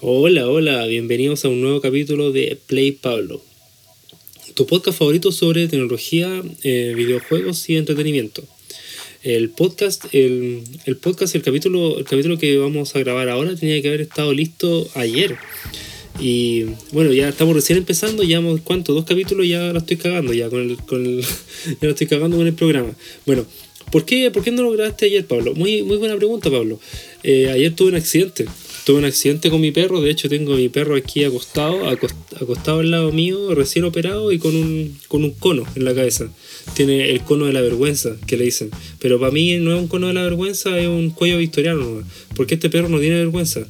[0.00, 3.42] Hola, hola, bienvenidos a un nuevo capítulo de Play Pablo,
[4.54, 8.44] tu podcast favorito sobre tecnología, eh, videojuegos y entretenimiento.
[9.24, 13.82] El podcast, el, el podcast, el capítulo, el capítulo que vamos a grabar ahora tenía
[13.82, 15.36] que haber estado listo ayer.
[16.20, 20.48] Y bueno, ya estamos recién empezando, llevamos cuánto, dos capítulos ya la estoy cagando ya
[20.48, 21.22] con el, con el,
[21.66, 22.94] ya la estoy cagando con el programa.
[23.26, 23.44] Bueno,
[23.90, 25.56] ¿por qué, ¿por qué no lo grabaste ayer, Pablo?
[25.56, 26.78] Muy, muy buena pregunta, Pablo.
[27.24, 28.46] Eh, ayer tuve un accidente
[28.88, 32.80] tuve un accidente con mi perro, de hecho tengo a mi perro aquí acostado, acostado
[32.80, 36.32] al lado mío, recién operado y con un, con un cono en la cabeza.
[36.72, 38.70] Tiene el cono de la vergüenza, que le dicen.
[38.98, 42.02] Pero para mí no es un cono de la vergüenza, es un cuello victoriano,
[42.34, 43.66] porque este perro no tiene vergüenza.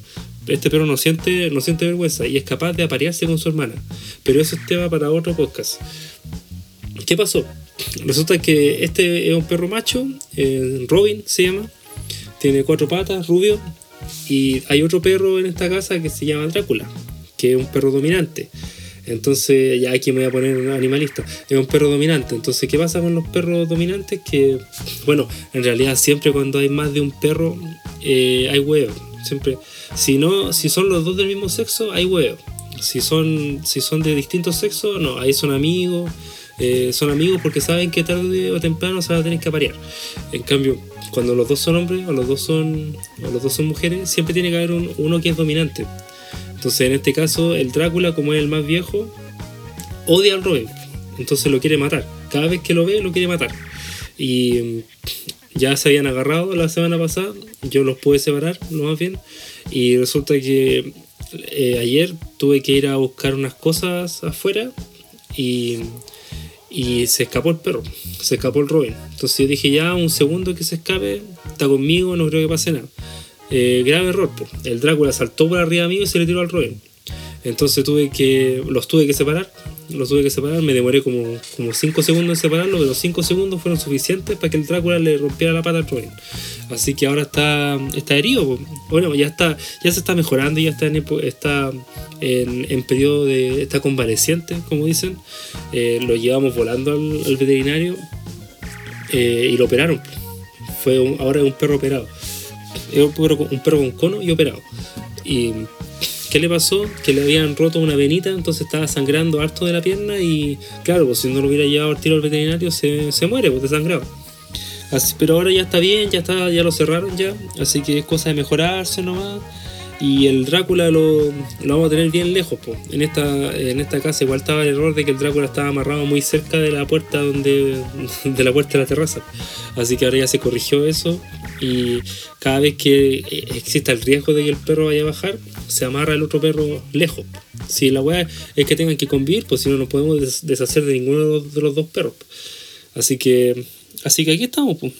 [0.47, 3.75] Este perro no siente, no siente vergüenza y es capaz de aparearse con su hermana.
[4.23, 5.81] Pero eso es tema para otro podcast.
[7.05, 7.43] ¿Qué pasó?
[8.05, 11.69] Resulta que este es un perro macho, eh, Robin se llama,
[12.39, 13.59] tiene cuatro patas, rubio,
[14.27, 16.87] y hay otro perro en esta casa que se llama Drácula,
[17.37, 18.49] que es un perro dominante.
[19.05, 21.25] Entonces, ya aquí me voy a poner un animalista.
[21.49, 22.35] Es un perro dominante.
[22.35, 24.21] Entonces, ¿qué pasa con los perros dominantes?
[24.23, 24.59] Que,
[25.05, 27.57] bueno, en realidad siempre cuando hay más de un perro,
[28.03, 28.95] eh, hay huevos.
[29.25, 29.57] Siempre,
[29.95, 32.39] si no, si son los dos del mismo sexo, hay huevos.
[32.81, 36.11] Si son, si son de distintos sexos, no, ahí son amigos.
[36.59, 39.75] Eh, son amigos porque saben que tarde o temprano se van a tener que aparear.
[40.31, 40.79] En cambio,
[41.11, 44.33] cuando los dos son hombres o los dos son, o los dos son mujeres, siempre
[44.33, 45.85] tiene que haber uno que es dominante.
[46.53, 49.07] Entonces, en este caso, el Drácula, como es el más viejo,
[50.07, 50.67] odia al Robin.
[51.17, 52.05] Entonces lo quiere matar.
[52.31, 53.49] Cada vez que lo ve, lo quiere matar.
[54.17, 54.79] Y mm,
[55.55, 57.33] ya se habían agarrado la semana pasada.
[57.61, 59.17] Yo los pude separar, lo más bien.
[59.71, 60.93] Y resulta que
[61.33, 64.71] eh, ayer tuve que ir a buscar unas cosas afuera.
[65.35, 65.79] Y
[66.69, 67.83] y se escapó el perro,
[68.21, 68.95] se escapó el Robin.
[69.11, 72.71] Entonces yo dije, ya un segundo que se escape, está conmigo, no creo que pase
[72.71, 72.85] nada.
[73.49, 74.49] Eh, grave error, pues.
[74.65, 76.79] el Drácula saltó por arriba mío y se le tiró al Robin.
[77.43, 79.51] Entonces tuve que, los tuve que separar,
[79.89, 81.37] los tuve que separar, me demoré como
[81.71, 85.53] 5 segundos en separarlo, pero 5 segundos fueron suficientes para que el Drácula le rompiera
[85.53, 86.09] la pata al Robin.
[86.69, 90.85] Así que ahora está, está herido, bueno, ya está, ya se está mejorando, ya está
[90.85, 91.71] en, está
[92.21, 95.17] en, periodo de, está convaleciente, como dicen.
[95.71, 97.95] Eh, lo llevamos volando al, veterinario
[99.11, 100.01] eh, y lo operaron.
[100.83, 102.07] Fue ahora es un perro operado.
[102.93, 104.59] Es un perro, un perro con cono y operado.
[106.29, 106.85] ¿Qué le pasó?
[107.03, 111.05] Que le habían roto una venita, entonces estaba sangrando harto de la pierna y claro,
[111.07, 114.03] pues si no lo hubiera llevado al tiro al veterinario se, se muere, pues desangrado.
[114.91, 118.05] Así, pero ahora ya está bien, ya está, ya lo cerraron ya, así que es
[118.05, 119.41] cosa de mejorarse nomás.
[120.01, 122.57] Y el Drácula lo, lo vamos a tener bien lejos.
[122.63, 125.67] pues En, esta, en esta casa igual estaba el error de que el Drácula estaba
[125.67, 127.83] amarrado muy cerca de la puerta donde
[128.23, 129.21] de la puerta de la terraza.
[129.75, 131.19] Así que ahora ya se corrigió eso
[131.59, 131.99] y
[132.39, 133.17] cada vez que
[133.55, 135.37] exista el riesgo de que el perro vaya a bajar,
[135.69, 137.25] se amarra el otro perro lejos.
[137.67, 140.93] Si la weá es que tengan que convivir, pues si no nos podemos deshacer de
[140.93, 142.13] ninguno de los, dos perros.
[142.95, 143.65] Así que,
[144.03, 144.77] así que aquí estamos.
[144.77, 144.93] Pues.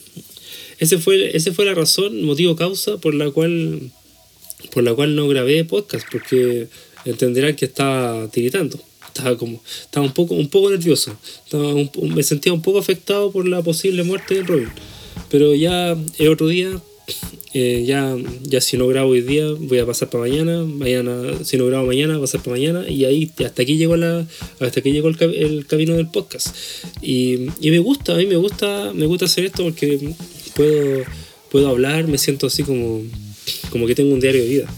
[0.78, 3.90] Ese fue, ese fue la razón, motivo, causa por la cual,
[4.72, 6.68] por la cual no grabé podcast, porque
[7.04, 8.80] entenderán que estaba tiritando.
[9.06, 11.16] Estaba como, estaba un poco, un poco nervioso.
[11.44, 14.70] Estaba me sentía un poco afectado por la posible muerte de Robin.
[15.30, 16.80] Pero ya es otro día.
[17.52, 20.62] Eh, ya, ya si no grabo hoy día, voy a pasar para mañana.
[20.64, 22.88] Mañana, si no grabo mañana, va a pasar para mañana.
[22.88, 24.26] Y ahí hasta aquí llegó la.
[24.60, 26.54] Hasta aquí llegó el, el camino del podcast.
[27.02, 30.14] Y, y, me gusta, a mí me gusta, me gusta hacer esto porque
[30.54, 31.04] puedo,
[31.50, 33.02] puedo hablar, me siento así como,
[33.70, 34.74] como que tengo un diario de vida.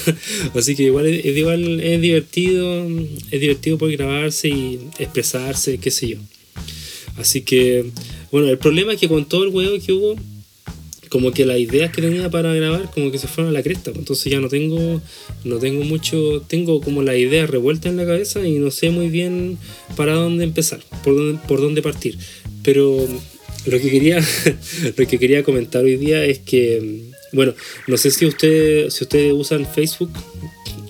[0.54, 2.86] así que igual es, igual es divertido,
[3.30, 6.18] es divertido poder grabarse y expresarse, qué sé yo.
[7.16, 7.90] Así que
[8.32, 10.16] bueno, el problema es que con todo el huevo que hubo,
[11.12, 13.90] como que las ideas que tenía para grabar como que se fueron a la cresta.
[13.90, 15.02] Pues, entonces ya no tengo,
[15.44, 19.10] no tengo mucho, tengo como la idea revuelta en la cabeza y no sé muy
[19.10, 19.58] bien
[19.94, 22.16] para dónde empezar, por dónde, por dónde partir.
[22.62, 23.06] Pero
[23.66, 24.26] lo que quería,
[24.96, 27.02] lo que quería comentar hoy día es que,
[27.32, 27.52] bueno,
[27.88, 30.12] no sé si ustedes, si ustedes usan Facebook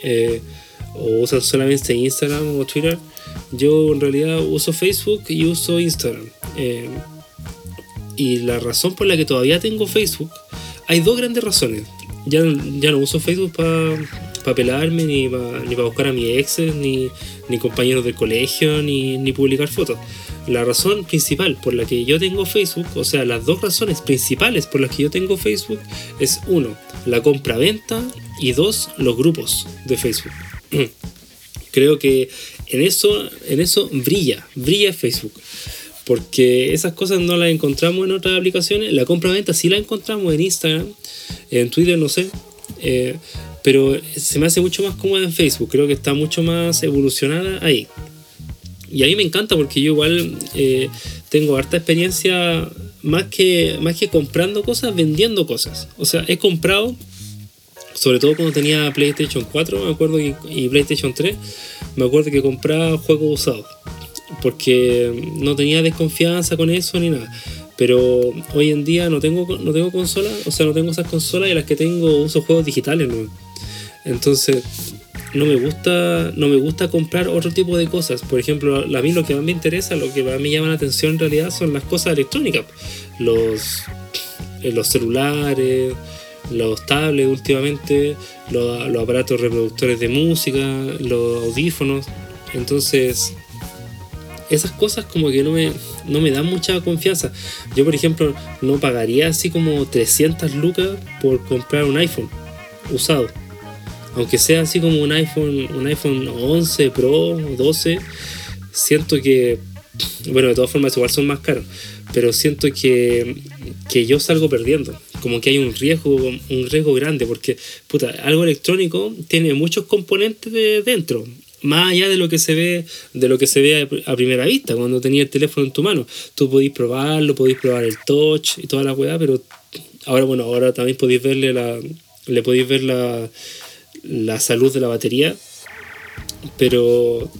[0.04, 0.40] eh,
[0.94, 2.96] o usan solamente Instagram o Twitter.
[3.50, 6.28] Yo en realidad uso Facebook y uso Instagram.
[6.56, 6.88] Eh,
[8.16, 10.30] y la razón por la que todavía tengo Facebook,
[10.86, 11.84] hay dos grandes razones.
[12.26, 12.40] Ya,
[12.78, 17.08] ya no uso Facebook para pelarme, ni para ni buscar a mis exes, ni,
[17.48, 19.98] ni compañeros del colegio, ni, ni publicar fotos.
[20.46, 24.66] La razón principal por la que yo tengo Facebook, o sea, las dos razones principales
[24.66, 25.78] por las que yo tengo Facebook
[26.18, 26.76] es uno,
[27.06, 28.02] la compra-venta
[28.40, 30.32] y dos, los grupos de Facebook.
[31.70, 32.28] Creo que
[32.68, 35.32] en eso, en eso brilla, brilla Facebook
[36.04, 38.92] porque esas cosas no las encontramos en otras aplicaciones.
[38.92, 40.86] La compra-venta sí la encontramos en Instagram,
[41.50, 42.28] en Twitter, no sé.
[42.80, 43.16] Eh,
[43.62, 47.64] pero se me hace mucho más cómoda en Facebook, creo que está mucho más evolucionada
[47.64, 47.86] ahí.
[48.90, 50.88] Y a mí me encanta porque yo igual eh,
[51.28, 52.68] tengo harta experiencia
[53.02, 55.88] más que, más que comprando cosas, vendiendo cosas.
[55.96, 56.94] O sea, he comprado,
[57.94, 61.36] sobre todo cuando tenía PlayStation 4, me acuerdo, y, y PlayStation 3,
[61.96, 63.66] me acuerdo que compraba juegos usados.
[64.40, 67.30] Porque no tenía desconfianza con eso ni nada.
[67.76, 71.50] Pero hoy en día no tengo, no tengo consolas, o sea, no tengo esas consolas
[71.50, 73.08] y las que tengo uso juegos digitales.
[74.04, 74.62] Entonces,
[75.34, 79.12] no me gusta no me gusta comprar otro tipo de cosas por ejemplo a mí
[79.12, 81.72] lo que más me interesa lo que más me llama la atención en realidad son
[81.72, 82.64] las cosas electrónicas
[83.18, 83.84] los
[84.62, 85.94] eh, los celulares
[86.50, 88.16] los tablets últimamente
[88.50, 90.58] los, los aparatos reproductores de música
[91.00, 92.06] los audífonos
[92.52, 93.34] entonces
[94.54, 95.72] esas cosas como que no me,
[96.06, 97.32] no me dan mucha confianza.
[97.76, 100.90] Yo, por ejemplo, no pagaría así como 300 lucas
[101.20, 102.28] por comprar un iPhone
[102.90, 103.28] usado.
[104.14, 107.98] Aunque sea así como un iPhone, un iPhone 11 Pro, 12,
[108.72, 109.58] siento que,
[110.28, 111.64] bueno, de todas formas igual son más caros,
[112.12, 113.36] pero siento que,
[113.90, 117.56] que yo salgo perdiendo, como que hay un riesgo, un riesgo grande, porque,
[117.86, 121.24] puta, algo electrónico tiene muchos componentes de dentro,
[121.62, 124.74] más allá de lo que se ve de lo que se ve a primera vista
[124.74, 128.66] cuando tenía el teléfono en tu mano tú podéis probarlo podéis probar el touch y
[128.66, 129.40] toda la weá pero
[130.06, 131.78] ahora bueno ahora también podéis verle la
[132.26, 133.28] le podéis ver la,
[134.02, 135.34] la salud de la batería,
[136.58, 137.30] pero,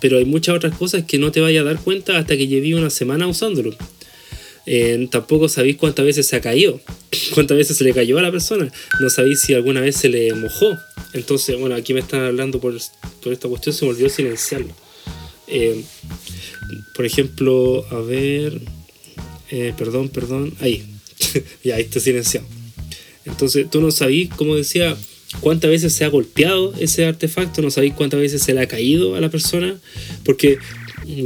[0.00, 2.74] pero hay muchas otras cosas que no te vayas a dar cuenta hasta que llevé
[2.74, 3.74] una semana usándolo.
[4.66, 6.80] Eh, tampoco sabéis cuántas veces se ha caído,
[7.34, 8.70] cuántas veces se le cayó a la persona,
[9.00, 10.78] no sabéis si alguna vez se le mojó.
[11.12, 12.76] Entonces, bueno, aquí me están hablando por,
[13.22, 14.74] por esta cuestión, se me olvidó silenciarlo.
[15.48, 15.82] Eh,
[16.94, 18.60] por ejemplo, a ver,
[19.50, 20.86] eh, perdón, perdón, ahí,
[21.64, 22.46] ya, ahí está silenciado.
[23.24, 24.96] Entonces, tú no sabéis, como decía,
[25.40, 29.14] cuántas veces se ha golpeado ese artefacto, no sabéis cuántas veces se le ha caído
[29.16, 29.78] a la persona,
[30.24, 30.58] porque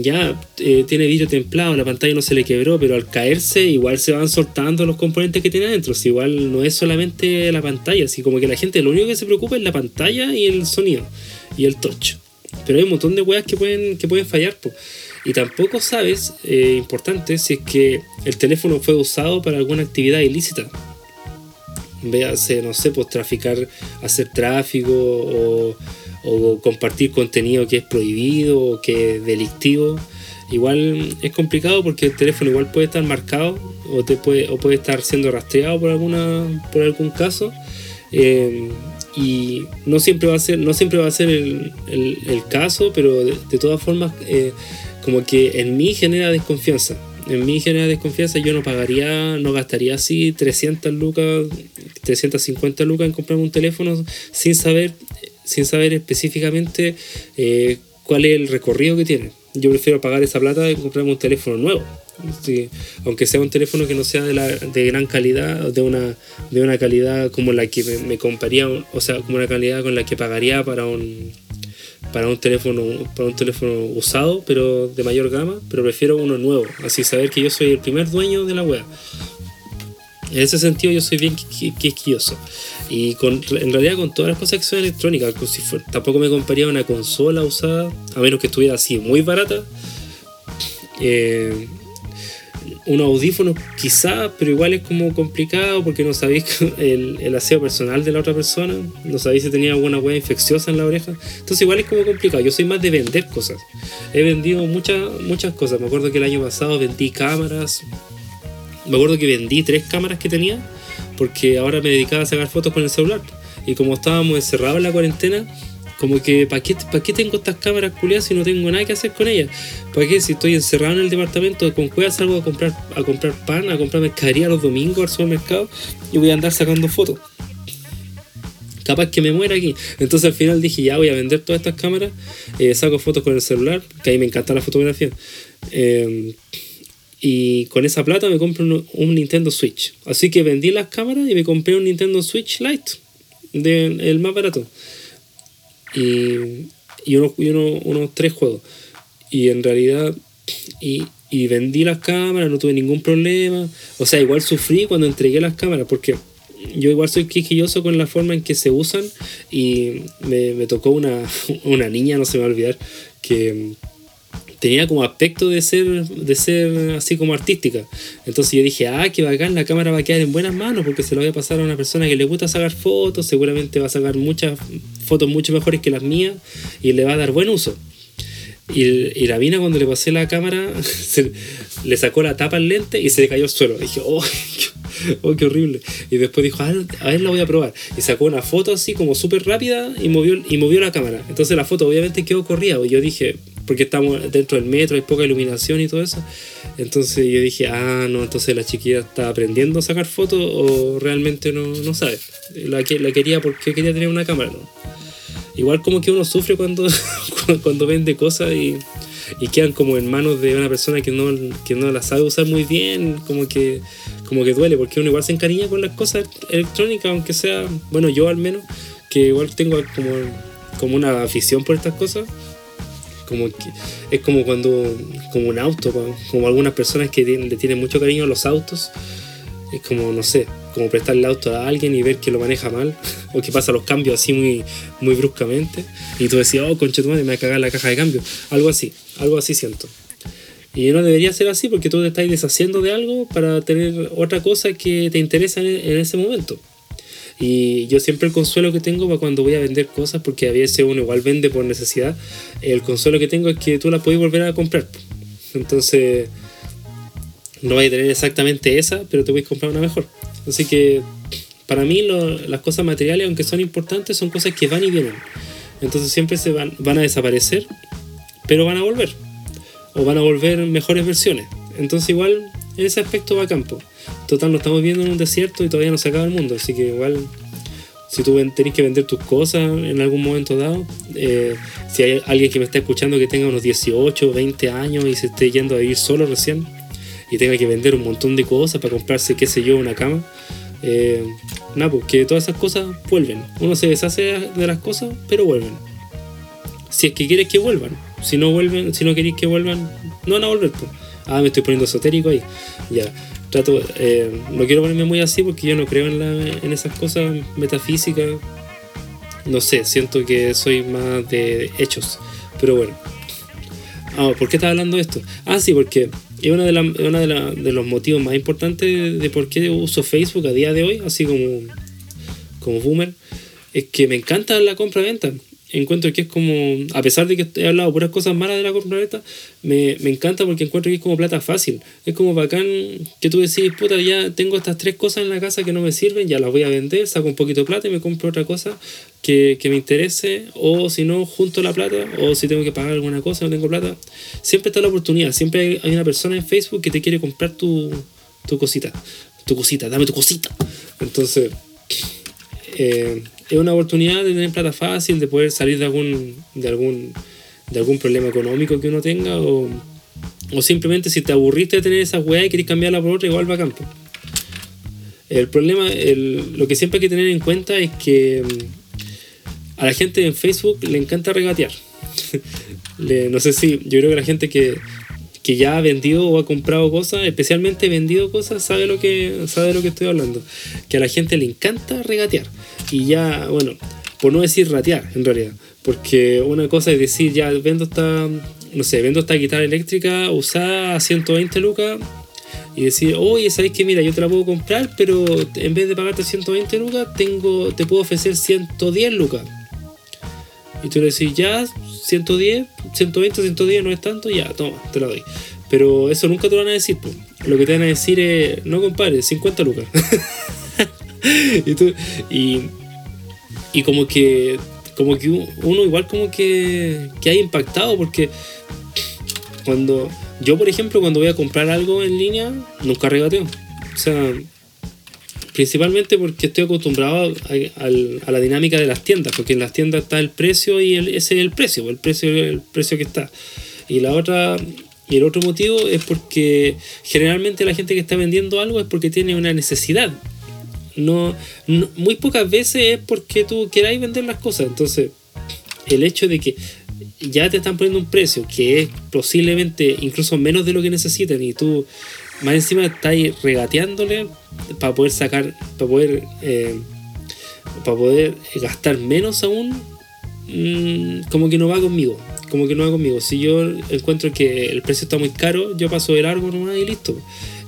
[0.03, 3.99] ya eh, tiene vidrio templado, la pantalla no se le quebró, pero al caerse igual
[3.99, 8.05] se van soltando los componentes que tiene adentro, si igual no es solamente la pantalla,
[8.05, 10.67] así como que la gente lo único que se preocupa es la pantalla y el
[10.67, 11.07] sonido
[11.57, 12.15] y el touch.
[12.67, 14.57] Pero hay un montón de weas que pueden, que pueden fallar.
[15.25, 20.21] Y tampoco sabes, eh, importante, si es que el teléfono fue usado para alguna actividad
[20.21, 20.69] ilícita
[22.11, 23.57] véase, no sé, pues traficar,
[24.03, 25.77] hacer tráfico o,
[26.63, 29.97] compartir contenido que es prohibido o que es delictivo.
[30.51, 33.59] Igual es complicado porque el teléfono igual puede estar marcado
[33.91, 37.53] o, te puede, o puede estar siendo rastreado por, alguna, por algún caso.
[38.13, 38.69] Eh,
[39.17, 43.59] y no siempre va a ser, no siempre va a ser el, caso, pero de,
[43.59, 44.53] todas formas, eh,
[45.05, 46.97] como que en mí genera desconfianza
[47.29, 51.47] en mi genera desconfianza, yo no pagaría, no gastaría así 300 lucas,
[52.03, 54.93] 350 lucas en comprarme un teléfono sin saber,
[55.45, 56.97] sin saber específicamente
[57.37, 59.31] eh, cuál es el recorrido que tiene.
[59.55, 61.83] Yo prefiero pagar esa plata y comprarme un teléfono nuevo.
[63.05, 66.17] aunque sea un teléfono que no sea de, la, de gran calidad, de una,
[66.51, 69.95] de una calidad como la que me, me compraría, o sea, como una calidad con
[69.95, 71.33] la que pagaría para un,
[72.13, 72.83] para un teléfono
[73.17, 77.41] para un teléfono usado pero de mayor gama pero prefiero uno nuevo así saber que
[77.41, 78.83] yo soy el primer dueño de la web
[80.31, 82.37] en ese sentido yo soy bien quisquilloso
[82.89, 85.35] y con, en realidad con todas las cosas que son electrónicas
[85.91, 89.65] tampoco me compraría una consola usada a menos que estuviera así muy barata.
[91.01, 91.67] Eh,
[92.87, 98.05] un audífono quizá, pero igual es como complicado porque no sabéis el, el, aseo personal
[98.05, 101.63] de la otra persona, no sabéis si tenía alguna hueá infecciosa en la oreja, entonces
[101.63, 103.59] igual es como complicado, yo soy más de vender cosas,
[104.13, 107.83] he vendido muchas, muchas cosas, me acuerdo que el año pasado vendí cámaras,
[108.87, 110.59] me acuerdo que vendí tres cámaras que tenía,
[111.17, 113.21] porque ahora me dedicaba a sacar fotos con el celular,
[113.67, 115.47] y como estábamos encerrados en la cuarentena,
[115.99, 118.93] como que, ¿para qué, ¿para qué tengo estas cámaras culiadas si no tengo nada que
[118.93, 119.49] hacer con ellas?
[119.95, 123.33] ¿Para qué si estoy encerrado en el departamento con cuevas salgo a comprar, a comprar
[123.47, 125.69] pan, a comprar mercadería los domingos al supermercado
[126.13, 127.21] y voy a andar sacando fotos?
[128.85, 129.75] Capaz que me muera aquí.
[129.99, 132.11] Entonces al final dije, ya voy a vender todas estas cámaras,
[132.59, 135.09] eh, saco fotos con el celular, que a mí me encanta la fotografía.
[135.71, 136.35] Eh,
[137.27, 139.95] y con esa plata me compro un, Nintendo Switch.
[140.05, 142.93] Así que vendí las cámaras y me compré un Nintendo Switch Lite,
[143.55, 144.67] de, el más barato
[145.95, 146.67] y,
[147.07, 148.61] y, unos, unos tres juegos.
[149.31, 150.15] Y en realidad,
[150.83, 153.71] y, y vendí las cámaras, no tuve ningún problema.
[153.97, 156.17] O sea, igual sufrí cuando entregué las cámaras, porque
[156.77, 159.05] yo igual soy quisquilloso con la forma en que se usan
[159.51, 161.23] y me, me tocó una,
[161.65, 162.79] una, niña, no se me va a olvidar,
[163.23, 163.73] que
[164.65, 167.85] tenía como aspecto de ser, de ser así como artística.
[168.25, 171.03] Entonces yo dije, ah, qué bacán, la cámara va a quedar en buenas manos porque
[171.03, 173.87] se lo voy a pasar a una persona que le gusta sacar fotos, seguramente va
[173.87, 174.59] a sacar muchas
[175.05, 176.37] fotos mucho mejores que las mías
[176.81, 177.77] y le va a dar buen uso.
[178.73, 180.73] Y, la mina cuando le pasé la cámara,
[181.85, 183.77] le sacó la tapa al lente y se le cayó al suelo.
[183.77, 184.25] dije, oh,
[185.23, 185.81] oh, qué horrible.
[186.11, 187.75] Y después dijo, a ver, a ver, la voy a probar.
[187.97, 191.23] Y sacó una foto así como súper rápida y movió, y movió la cámara.
[191.29, 192.79] Entonces la foto obviamente quedó corrida.
[192.85, 193.37] Yo dije,
[193.67, 196.23] porque estamos dentro del metro, hay poca iluminación y todo eso.
[196.79, 201.53] Entonces yo dije, ah, no, entonces la chiquilla está aprendiendo a sacar fotos o realmente
[201.53, 202.19] no, no sabe.
[202.55, 204.95] La, la quería porque quería tener una cámara, ¿no?
[205.57, 206.87] igual como que uno sufre cuando,
[207.63, 208.77] cuando vende cosas y,
[209.41, 211.27] y, quedan como en manos de una persona que no,
[211.65, 213.81] que no las sabe usar muy bien, como que,
[214.27, 218.09] como que duele, porque uno igual se encariña con las cosas electrónicas, aunque sea, bueno,
[218.09, 218.63] yo al menos,
[219.11, 220.11] que igual tengo como,
[220.79, 222.29] como una afición por estas cosas.
[223.29, 223.71] Como que,
[224.11, 224.95] es como cuando,
[225.33, 225.93] como un auto,
[226.31, 228.91] como algunas personas que le tienen mucho cariño a los autos,
[229.73, 232.71] es como, no sé, como prestarle el auto a alguien y ver que lo maneja
[232.71, 232.97] mal,
[233.35, 234.65] o que pasa los cambios así muy,
[235.01, 235.85] muy bruscamente,
[236.19, 238.23] y tú decías, oh, concha tu madre, me va a cagar la caja de cambio.
[238.51, 239.89] Algo así, algo así siento.
[240.75, 244.43] Y no debería ser así porque tú te estás deshaciendo de algo para tener otra
[244.43, 246.59] cosa que te interesa en, ese momento.
[247.39, 250.53] Y yo siempre el consuelo que tengo para cuando voy a vender cosas, porque a
[250.53, 252.17] veces uno igual vende por necesidad,
[252.61, 254.89] el consuelo que tengo es que tú la puedes volver a comprar.
[255.55, 256.29] Entonces,
[257.63, 260.07] no vas a tener exactamente esa, pero te puedes comprar una mejor.
[260.47, 261.03] Así que
[261.67, 265.15] para mí las cosas materiales, aunque son importantes, son cosas que van y vienen.
[265.81, 267.67] Entonces siempre se van, van a desaparecer,
[268.47, 269.15] pero van a volver.
[269.95, 271.47] O van a volver mejores versiones.
[271.79, 273.79] Entonces igual en ese aspecto va a campo.
[274.27, 276.57] Total, no estamos viendo en un desierto y todavía no se acaba el mundo.
[276.57, 277.19] Así que igual,
[278.11, 281.55] si tú tenés que vender tus cosas en algún momento dado, eh,
[281.93, 285.27] si hay alguien que me está escuchando que tenga unos 18, 20 años y se
[285.27, 286.67] esté yendo a vivir solo recién,
[287.31, 290.23] y tenga que vender un montón de cosas para comprarse, qué sé yo, una cama.
[290.83, 291.25] Eh,
[291.75, 293.43] nada, pues que todas esas cosas vuelven.
[293.61, 295.73] Uno se deshace de las cosas, pero vuelven.
[296.91, 297.91] Si es que quieres que vuelvan.
[298.25, 299.91] Si no vuelven, si no queréis que vuelvan,
[300.27, 300.73] no van a volver.
[301.27, 302.43] Ah, me estoy poniendo esotérico ahí.
[302.91, 303.13] Ya.
[303.51, 306.99] Trato, eh, no quiero ponerme muy así porque yo no creo en, la, en esas
[306.99, 308.31] cosas metafísicas.
[309.47, 312.19] No sé, siento que soy más de hechos.
[312.61, 312.95] Pero bueno.
[314.17, 315.21] Ah, ¿por qué estaba hablando de esto?
[315.45, 316.09] Ah, sí, porque
[316.41, 320.73] es uno de, de, los motivos más importantes de por qué uso Facebook a día
[320.73, 321.61] de hoy, así como,
[322.61, 323.13] como boomer,
[323.73, 325.33] es que me encanta la compra-venta
[325.81, 326.53] encuentro que es como,
[326.95, 328.99] a pesar de que he hablado puras cosas malas de la compra
[329.63, 331.81] me, me encanta porque encuentro que es como plata fácil.
[332.07, 332.65] Es como bacán
[333.21, 335.93] que tú decís, puta, ya tengo estas tres cosas en la casa que no me
[335.93, 338.45] sirven, ya las voy a vender, saco un poquito de plata y me compro otra
[338.45, 338.79] cosa
[339.23, 342.93] que, que me interese, o si no, junto la plata, o si tengo que pagar
[342.93, 343.97] alguna cosa, no tengo plata.
[344.43, 347.91] Siempre está la oportunidad, siempre hay, una persona en Facebook que te quiere comprar tu,
[348.47, 348.93] tu cosita.
[349.47, 350.55] Tu cosita, dame tu cosita.
[351.01, 351.51] Entonces,
[352.77, 357.13] eh, es una oportunidad de tener plata fácil, de poder salir de algún, de algún,
[357.71, 359.69] de algún problema económico que uno tenga o,
[360.53, 363.51] o simplemente si te aburriste de tener esa weá y querés cambiarla por otra, igual
[363.51, 363.85] va a campo.
[365.29, 369.87] El problema, el, lo que siempre hay que tener en cuenta es que mm, a
[369.87, 371.73] la gente en Facebook le encanta regatear.
[372.99, 374.77] no sé si, yo creo que la gente que,
[375.45, 379.75] que ya ha vendido o ha comprado cosas, especialmente vendido cosas, sabe lo que sabe
[379.75, 380.43] lo que estoy hablando.
[380.89, 382.47] Que a la gente le encanta regatear.
[382.91, 383.75] Y ya, bueno,
[384.21, 385.53] por no decir ratear en realidad.
[385.83, 388.27] Porque una cosa es decir, ya vendo esta,
[388.73, 391.99] no sé, vendo esta guitarra eléctrica usada a 120 lucas
[392.75, 395.95] y decir, oye, ¿sabes que Mira, yo te la puedo comprar, pero en vez de
[395.95, 399.43] pagarte 120 lucas, tengo, te puedo ofrecer 110 lucas.
[400.85, 401.67] Y tú le decís, ya,
[402.05, 405.23] 110, 120, 110 no es tanto, ya, toma, te la doy.
[405.71, 407.15] Pero eso nunca te lo van a decir, pues.
[407.47, 409.87] Lo que te van a decir es, no compadre, 50 lucas.
[412.31, 412.61] y,
[413.73, 414.59] y, como que
[414.97, 418.31] como que uno igual como que, que hay impactado porque
[419.65, 420.09] cuando
[420.41, 422.53] yo por ejemplo cuando voy a comprar algo en línea
[422.85, 424.33] nunca regateo o sea
[425.55, 430.19] principalmente porque estoy acostumbrado a, la dinámica de las tiendas porque en las tiendas está
[430.19, 433.31] el precio y ese es el precio el precio el precio que está
[433.89, 434.57] y la otra
[435.09, 439.11] y el otro motivo es porque generalmente la gente que está vendiendo algo es porque
[439.11, 440.13] tiene una necesidad
[440.97, 441.35] no,
[441.97, 444.67] muy pocas veces es porque tú queráis vender las cosas.
[444.67, 445.11] Entonces,
[445.87, 446.57] el hecho de que
[447.21, 451.43] ya te están poniendo un precio que es posiblemente incluso menos de lo que necesitan
[451.43, 451.87] y tú
[452.43, 454.29] más encima estás regateándole
[454.79, 456.79] para poder sacar, para poder, eh,
[457.85, 459.71] para poder gastar menos aún,
[460.47, 462.19] mm, como que no va conmigo.
[462.51, 463.21] como que no va conmigo.
[463.21, 466.87] Si yo encuentro que el precio está muy caro, yo paso de largo nomás y
[466.87, 467.17] listo.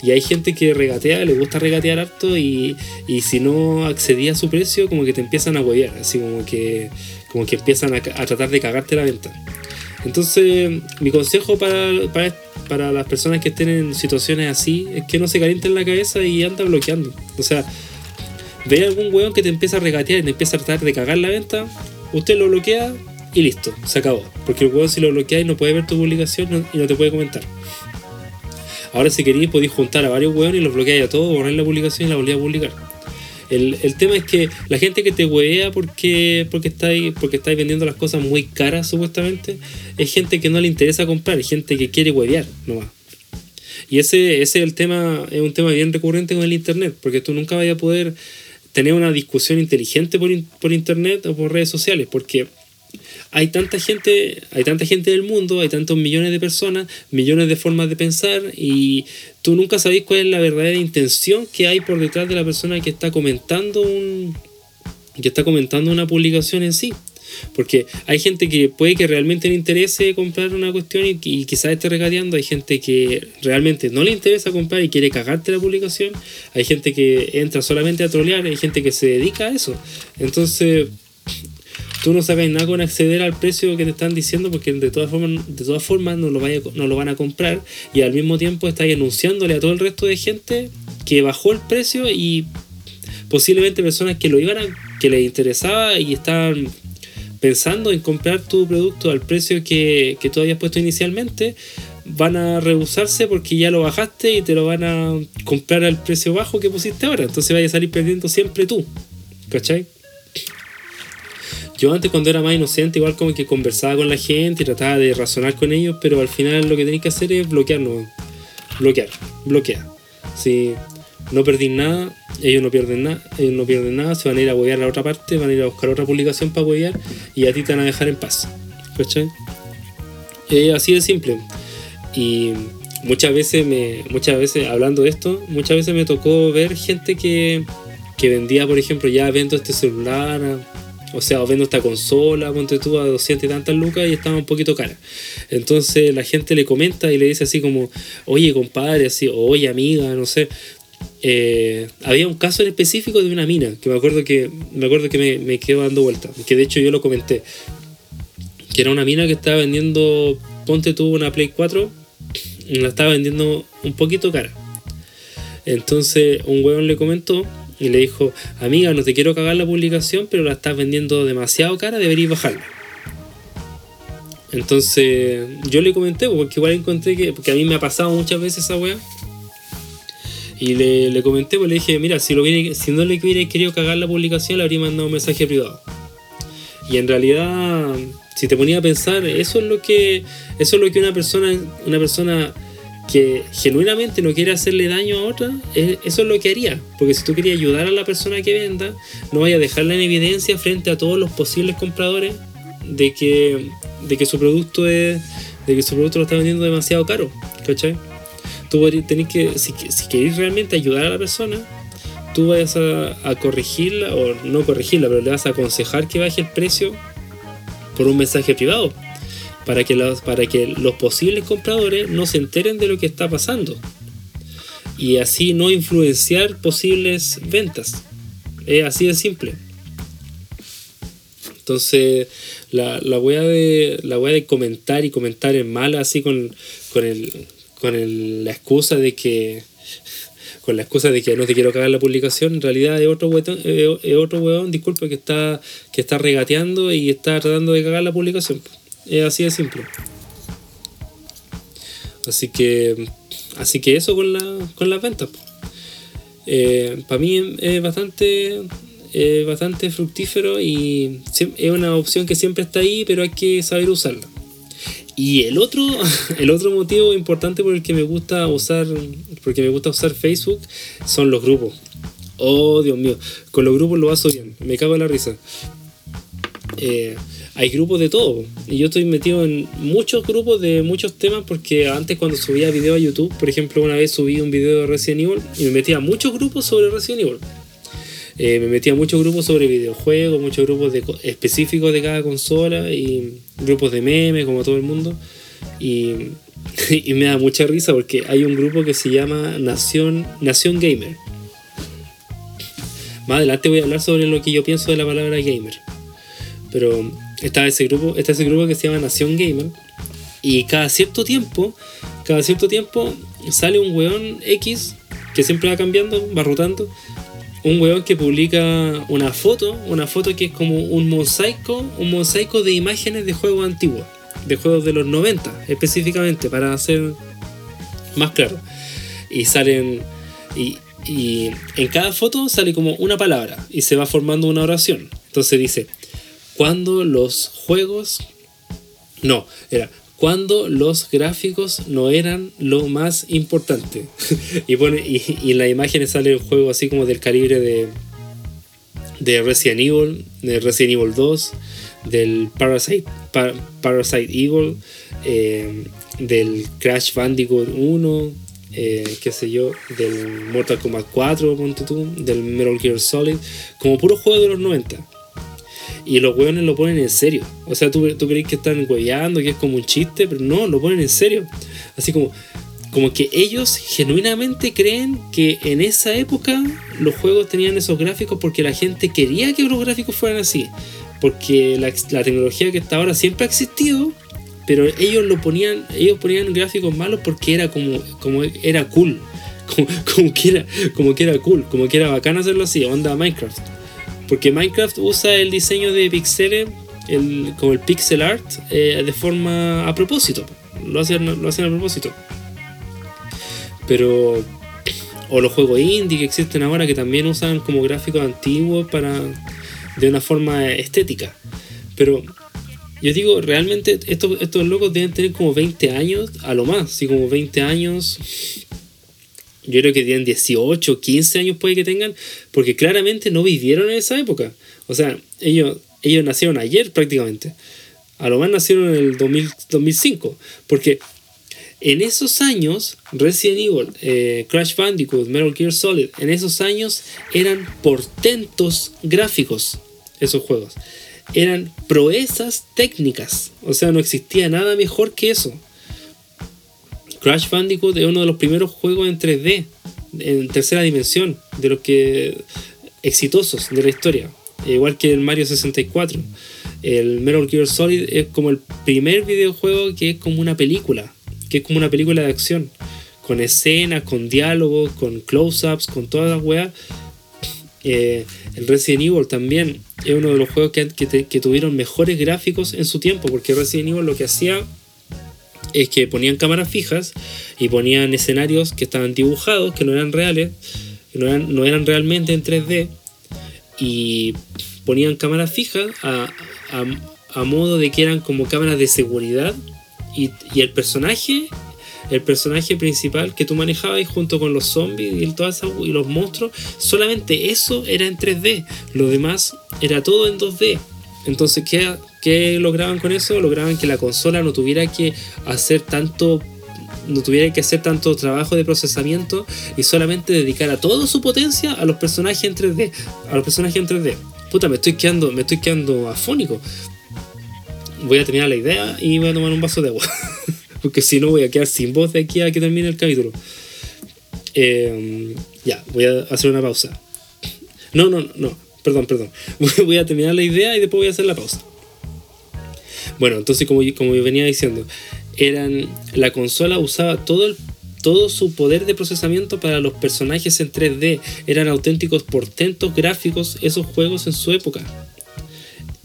[0.01, 2.77] Y hay gente que regatea, le gusta regatear harto y,
[3.09, 6.47] y si no accedía a su precio, como que te empiezan a huevear, así como
[6.47, 6.91] que,
[7.33, 9.33] como que empiezan a, a tratar de cagarte la venta.
[10.07, 10.71] Entonces,
[11.01, 12.33] mi consejo para, para,
[12.69, 16.23] para, las personas que estén en situaciones así es que no se calienten la cabeza
[16.23, 17.13] y anda bloqueando.
[17.37, 17.65] O sea,
[18.67, 21.19] ve algún weón que te empieza a regatear y te empieza a tratar de cagar
[21.19, 21.67] la venta,
[22.13, 22.95] usted lo bloquea
[23.35, 24.23] y listo, se acabó.
[24.47, 26.95] Porque el weón si lo bloquea y no puede ver tu publicación y no te
[26.95, 27.43] puede comentar.
[28.93, 31.65] Ahora si queréis podéis juntar a varios weones y los bloqueáis a todos, borrar la
[31.65, 32.86] publicación y la volvéis a publicar.
[33.51, 37.85] El, el, tema es que la gente que te huevea porque, porque, estáis, porque vendiendo
[37.85, 39.59] las cosas muy caras supuestamente,
[39.97, 42.89] es gente que no le interesa comprar, es gente que quiere huevear nomás.
[43.89, 47.21] Y ese, ese es el tema, es un tema bien recurrente con el internet, porque
[47.21, 48.15] tú nunca vas a poder
[48.73, 52.47] tener una discusión inteligente por, por internet o por redes sociales, porque
[53.37, 57.57] hay tanta gente, hay tanta gente del mundo, hay tantos millones de personas, millones de
[57.57, 59.05] formas de pensar y
[59.43, 62.81] tú nunca sabes cuál es la verdadera intención que hay por detrás de la persona
[62.81, 64.35] que está comentando un
[65.21, 66.95] que está comentando una publicación en sí.
[67.55, 71.73] Porque hay gente que puede que realmente le interese comprar una cuestión y, y quizás
[71.73, 72.39] esté regateando.
[72.39, 76.13] Hay gente que realmente no le interesa comprar y quiere cagarte la publicación.
[76.55, 78.47] Hay gente que entra solamente a trolear.
[78.47, 79.75] Hay gente que se dedica a eso.
[80.19, 80.87] Entonces,
[82.07, 85.11] tú no sacas nada con acceder al precio que te están diciendo porque de todas
[85.11, 87.61] formas, de todas formas no, lo van a comprar
[87.93, 90.71] y al mismo tiempo estás anunciándole a todo el resto de gente
[91.05, 92.47] que bajó el precio y
[93.29, 96.69] posiblemente personas que lo iban a, que les interesaba y estaban
[97.41, 101.57] pensando en comprar tu producto al precio que, que tú habías puesto inicialmente
[102.05, 106.35] van a rehusarse porque ya lo bajaste y te lo van a comprar al precio
[106.35, 108.87] bajo que pusiste ahora entonces vaya a salir perdiendo siempre tú
[109.49, 109.87] ¿cachai?
[111.79, 114.97] Yo antes cuando era más inocente igual como que conversaba con la gente y trataba
[114.97, 118.07] de razonar con ellos, pero al final lo que tenéis que hacer es bloquearnos.
[118.81, 119.09] Bloquear,
[119.45, 119.85] bloquear.
[120.35, 120.75] Si
[121.33, 124.51] no perdís nada, ellos no pierden nada, ellos no pierden nada, se van a ir
[124.51, 126.99] a huevear a la otra parte, van a ir a buscar otra publicación para huevear
[127.35, 128.49] y a ti te van a dejar en paz.
[128.97, 129.29] ¿Cachai?
[130.75, 131.39] Así de simple.
[132.15, 132.53] Y
[133.03, 134.05] muchas veces me.
[134.11, 137.65] Muchas veces, hablando de esto, muchas veces me tocó ver gente que,
[138.17, 140.41] que vendía, por ejemplo, ya vendo este celular
[141.17, 144.45] o sea, vendo esta consola, ponte tú a 200 y tantas lucas y estaba un
[144.45, 144.97] poquito cara.
[145.51, 147.91] Entonces la gente le comenta y le dice así como,
[148.27, 150.49] oye compadre, así, oye amiga, no sé.
[151.23, 155.09] Eh, había un caso en específico de una mina, que me acuerdo que me, acuerdo
[155.09, 157.43] que me, me dando vuelta, que de hecho yo lo comenté.
[158.75, 161.91] Que era una mina que estaba vendiendo, ponte tú una Play 4,
[162.69, 164.53] y la estaba vendiendo un poquito cara.
[165.65, 167.45] Entonces un huevón le comentó
[167.79, 171.77] y le dijo, amiga, no te quiero cagar la publicación, pero la estás vendiendo demasiado
[171.79, 172.65] cara, deberías bajarla.
[174.53, 178.41] Entonces yo le comenté, porque igual encontré que, porque a mí me ha pasado muchas
[178.41, 178.97] veces esa weá.
[180.59, 182.43] Y le, le comenté, pues le dije, mira, si, lo
[182.75, 185.81] si no le hubiera querido cagar la publicación, le habría mandado un mensaje privado.
[186.89, 187.95] Y en realidad,
[188.35, 190.25] si te ponía a pensar, eso es lo que,
[190.59, 192.55] eso es lo que una persona, una persona
[193.11, 196.81] que genuinamente no quiere hacerle daño a otra, eso es lo que haría.
[196.99, 198.95] Porque si tú querías ayudar a la persona que venda,
[199.33, 202.35] no vaya a dejarla en evidencia frente a todos los posibles compradores
[202.85, 203.71] de que,
[204.03, 205.21] de que su producto es
[205.67, 207.31] de que su producto lo está vendiendo demasiado caro.
[207.67, 207.97] ¿Cachai?
[208.71, 211.59] Tú tenés que, si, si querés realmente ayudar a la persona,
[212.35, 216.43] tú vas a, a corregirla, o no corregirla, pero le vas a aconsejar que baje
[216.43, 216.93] el precio
[217.97, 218.93] por un mensaje privado
[219.67, 223.29] para que, los, para que los posibles compradores no se enteren de lo que está
[223.29, 223.77] pasando
[224.97, 228.05] y así no influenciar posibles ventas.
[228.67, 229.55] Es así de simple.
[231.59, 232.29] Entonces,
[232.71, 236.55] la, la wea de la wea de comentar y comentar en mala así con,
[236.93, 237.33] con, el,
[237.81, 239.65] con el, la excusa de que
[240.63, 243.29] con la excusa de que no te quiero cagar la publicación, en realidad es otro
[243.29, 245.61] hueón, es otro hueón disculpa, que está,
[245.93, 248.61] que está regateando y está tratando de cagar la publicación.
[249.09, 249.85] Es así de simple.
[252.27, 253.09] Así que,
[253.57, 254.41] así que eso con, la,
[254.75, 255.29] con las ventas.
[256.47, 258.63] Eh, para mí es bastante,
[259.47, 261.21] bastante fructífero y
[261.57, 264.27] es una opción que siempre está ahí, pero hay que saber usarla.
[265.17, 265.83] Y el otro,
[266.39, 268.87] el otro motivo importante por el que me gusta usar,
[269.43, 270.61] porque me gusta usar Facebook,
[271.07, 271.75] son los grupos.
[272.37, 273.19] Oh, Dios mío,
[273.51, 275.35] con los grupos lo paso bien, me cago en la risa.
[276.77, 277.17] Eh,
[277.57, 278.45] hay grupos de todo.
[278.69, 282.95] Y yo estoy metido en muchos grupos de muchos temas porque antes cuando subía video
[282.95, 285.97] a YouTube, por ejemplo, una vez subí un video de Resident Evil y me metía
[285.97, 287.39] a muchos grupos sobre Resident Evil.
[288.39, 292.93] eh, me metía a muchos grupos sobre videojuegos, muchos grupos de, específicos de cada consola
[292.93, 295.15] y grupos de memes, como todo el mundo.
[295.81, 296.13] Y,
[296.91, 301.17] y, me da mucha risa porque hay un grupo que se llama Nación, Nación Gamer.
[303.27, 305.75] Más adelante voy a hablar sobre lo que yo pienso de la palabra gamer.
[306.71, 307.11] Pero
[307.43, 309.67] está ese grupo, está ese grupo que se llama Nación Gamer.
[310.43, 311.75] Y cada cierto tiempo,
[312.25, 313.15] cada cierto tiempo
[313.51, 314.95] sale un weón X
[315.35, 316.89] que siempre va cambiando, va rotando.
[317.65, 322.63] Un weón que publica una foto, una foto que es como un mosaico, un mosaico
[322.63, 324.03] de imágenes de juegos antiguos,
[324.47, 327.13] de juegos de los 90 específicamente, para hacer
[328.15, 328.61] más claro.
[329.31, 330.01] Y salen,
[330.55, 335.09] y, y en cada foto sale como una palabra y se va formando una oración.
[335.27, 335.87] Entonces dice,
[336.57, 338.19] cuando los juegos...
[339.23, 344.07] No, era cuando los gráficos no eran lo más importante.
[344.67, 347.89] y, pone, y, en las imágenes sale un juego así como del calibre de,
[349.21, 351.53] de Resident Evil, de Resident Evil 2,
[352.05, 353.05] del Parasite,
[353.83, 354.77] Parasite Evil,
[355.25, 355.85] eh,
[356.19, 358.33] del Crash Bandicoot 1,
[358.73, 361.57] eh, qué sé yo, del Mortal Kombat 4,
[362.17, 363.37] del Metal Gear Solid,
[363.79, 365.16] como puro juego de los 90.
[366.05, 367.45] Y los hueones lo ponen en serio.
[367.67, 370.67] O sea, tú, tú crees que están hueveando, que es como un chiste, pero no,
[370.67, 371.47] lo ponen en serio.
[371.97, 372.33] Así como,
[372.91, 376.63] como que ellos genuinamente creen que en esa época
[376.99, 380.67] los juegos tenían esos gráficos porque la gente quería que los gráficos fueran así.
[381.21, 384.13] Porque la, la tecnología que está ahora siempre ha existido,
[384.67, 389.21] pero ellos lo ponían, ellos ponían gráficos malos porque era como, como era cool.
[389.67, 393.17] Como, como, que era, como que era cool, como que era bacán hacerlo así, onda
[393.17, 393.59] Minecraft.
[394.29, 396.69] Porque Minecraft usa el diseño de pixeles,
[397.09, 400.45] el, como el pixel art, eh, de forma a propósito.
[400.85, 402.13] Lo hacen, lo hacen a propósito.
[403.87, 404.45] Pero.
[405.29, 409.21] O los juegos indie que existen ahora que también usan como gráficos antiguos para.
[409.97, 411.35] de una forma estética.
[411.95, 412.23] Pero.
[413.03, 417.07] Yo digo, realmente estos, estos locos deben tener como 20 años, a lo más, sí,
[417.07, 418.19] como 20 años,
[419.67, 422.15] yo creo que tienen 18, 15 años puede que tengan,
[422.51, 424.53] porque claramente no vivieron en esa época.
[424.87, 427.55] O sea, ellos, ellos nacieron ayer prácticamente.
[428.19, 430.37] A lo más nacieron en el 2005.
[430.67, 430.99] Porque
[431.81, 437.03] en esos años, Resident Evil, eh, Crash Bandicoot, Metal Gear Solid, en esos años
[437.35, 439.79] eran portentos gráficos
[440.21, 440.75] esos juegos.
[441.35, 443.51] Eran proezas técnicas.
[443.63, 445.53] O sea, no existía nada mejor que eso.
[447.27, 449.65] Crash Bandicoot es uno de los primeros juegos en 3D,
[450.21, 452.39] en tercera dimensión, de los que
[453.03, 454.31] exitosos de la historia,
[454.65, 456.21] igual que el Mario 64.
[456.85, 461.13] El Metal Gear Solid es como el primer videojuego que es como una película,
[461.51, 462.71] que es como una película de acción,
[463.27, 466.71] con escenas, con diálogos, con close-ups, con todas las weas.
[467.83, 470.87] Eh, el Resident Evil también es uno de los juegos que,
[471.29, 474.65] que tuvieron mejores gráficos en su tiempo, porque Resident Evil lo que hacía
[475.73, 477.13] es que ponían cámaras fijas
[477.59, 480.53] y ponían escenarios que estaban dibujados, que no eran reales,
[481.13, 482.89] que no eran, no eran realmente en 3D,
[483.79, 484.35] y
[484.85, 486.29] ponían cámaras fijas a,
[487.35, 489.55] a, modo de que eran como cámaras de seguridad
[490.17, 491.49] y, y, el personaje
[492.11, 496.53] el personaje principal que tú manejabas junto con los zombies y, todas y los monstruos
[496.79, 500.79] solamente eso era en 3D lo demás era todo en 2D
[501.27, 503.41] entonces ¿qué, ¿Qué lograban con eso?
[503.41, 505.15] Lograban que la consola no tuviera que
[505.47, 506.41] hacer tanto
[507.09, 511.85] no tuviera que hacer tanto trabajo de procesamiento y solamente dedicara toda su potencia a
[511.85, 512.91] los personajes en 3D,
[513.31, 514.15] a los personajes en 3D.
[514.51, 516.61] Puta, me estoy quedando, me estoy quedando afónico.
[518.03, 520.05] Voy a terminar la idea y voy a tomar un vaso de agua.
[520.83, 523.33] Porque si no voy a quedar sin voz de aquí a que termine el capítulo.
[524.55, 525.35] Em,
[525.65, 526.99] ya, voy a hacer una pausa.
[527.93, 529.31] No, no, no, perdón, perdón.
[529.85, 531.61] Voy a terminar la idea y después voy a hacer la pausa.
[533.19, 534.87] Bueno, entonces como, como venía diciendo,
[535.37, 537.57] eran, la consola usaba todo,
[538.01, 541.21] todo su poder de procesamiento para los personajes en 3D.
[541.49, 544.81] Eran auténticos portentos gráficos esos juegos en su época.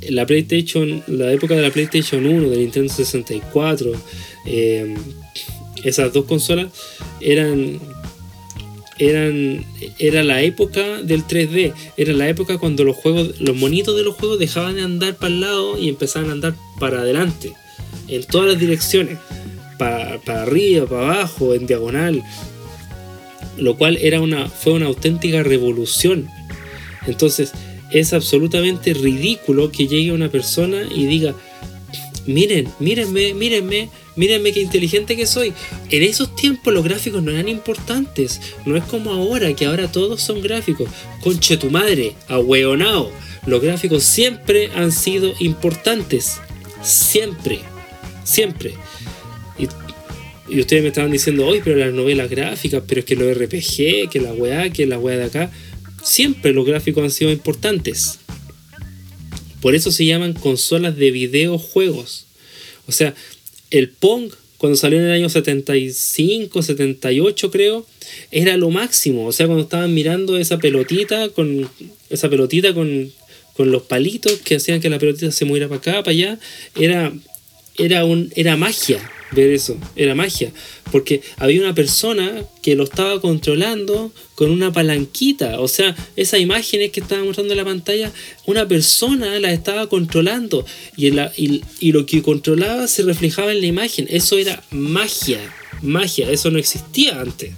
[0.10, 3.92] La PlayStation, la época de la PlayStation 1, de Nintendo 64,
[4.48, 4.96] eh,
[5.84, 6.72] esas dos consolas
[7.20, 7.80] eran
[9.02, 9.66] eran,
[9.98, 14.16] era la época del 3D, era la época cuando los juegos, los monitos de los
[14.16, 17.54] juegos dejaban de andar para el lado y empezaban a andar para adelante,
[18.08, 19.18] en todas las direcciones,
[19.80, 22.22] para, para arriba, para abajo, en diagonal,
[23.58, 26.30] lo cual era una, fue una auténtica revolución.
[27.08, 27.54] Entonces,
[27.90, 31.34] es absolutamente ridículo que llegue una persona y diga,
[32.28, 35.54] miren, mírenme, mírenme, mírenme qué inteligente que soy.
[35.90, 38.42] En esos tiempos los gráficos no eran importantes.
[38.66, 40.90] No es como ahora, que ahora todos son gráficos.
[41.22, 43.12] Conche tu madre, ahueonao.
[43.46, 46.40] Los gráficos siempre han sido importantes.
[46.84, 47.60] Siempre.
[48.24, 48.74] Siempre.
[50.48, 54.10] Y, ustedes me estaban diciendo, hoy, pero las novelas gráficas, pero es que los RPG,
[54.10, 55.52] que la weá, que la weá de acá.
[56.04, 58.20] Siempre los gráficos han sido importantes.
[59.62, 62.26] Por eso se llaman consolas de videojuegos.
[62.88, 63.14] O sea,
[63.72, 67.86] el Pong, cuando salió en el año 75, 78 creo,
[68.30, 69.26] era lo máximo.
[69.26, 71.70] O sea, cuando estaban mirando esa pelotita con
[72.10, 73.12] esa pelotita con,
[73.56, 76.40] con los palitos que hacían que la pelotita se moviera para acá, para allá,
[76.76, 77.12] era,
[77.78, 80.52] era, un, era magia ver eso, era magia,
[80.92, 86.92] porque había una persona que lo estaba controlando con una palanquita, o sea, esas imágenes
[86.92, 88.12] que estaba mostrando en la pantalla,
[88.46, 90.66] una persona la estaba controlando.
[90.98, 95.40] Y, y, y lo que controlaba se reflejaba en la imagen, eso era magia,
[95.82, 97.54] magia, eso no existía antes.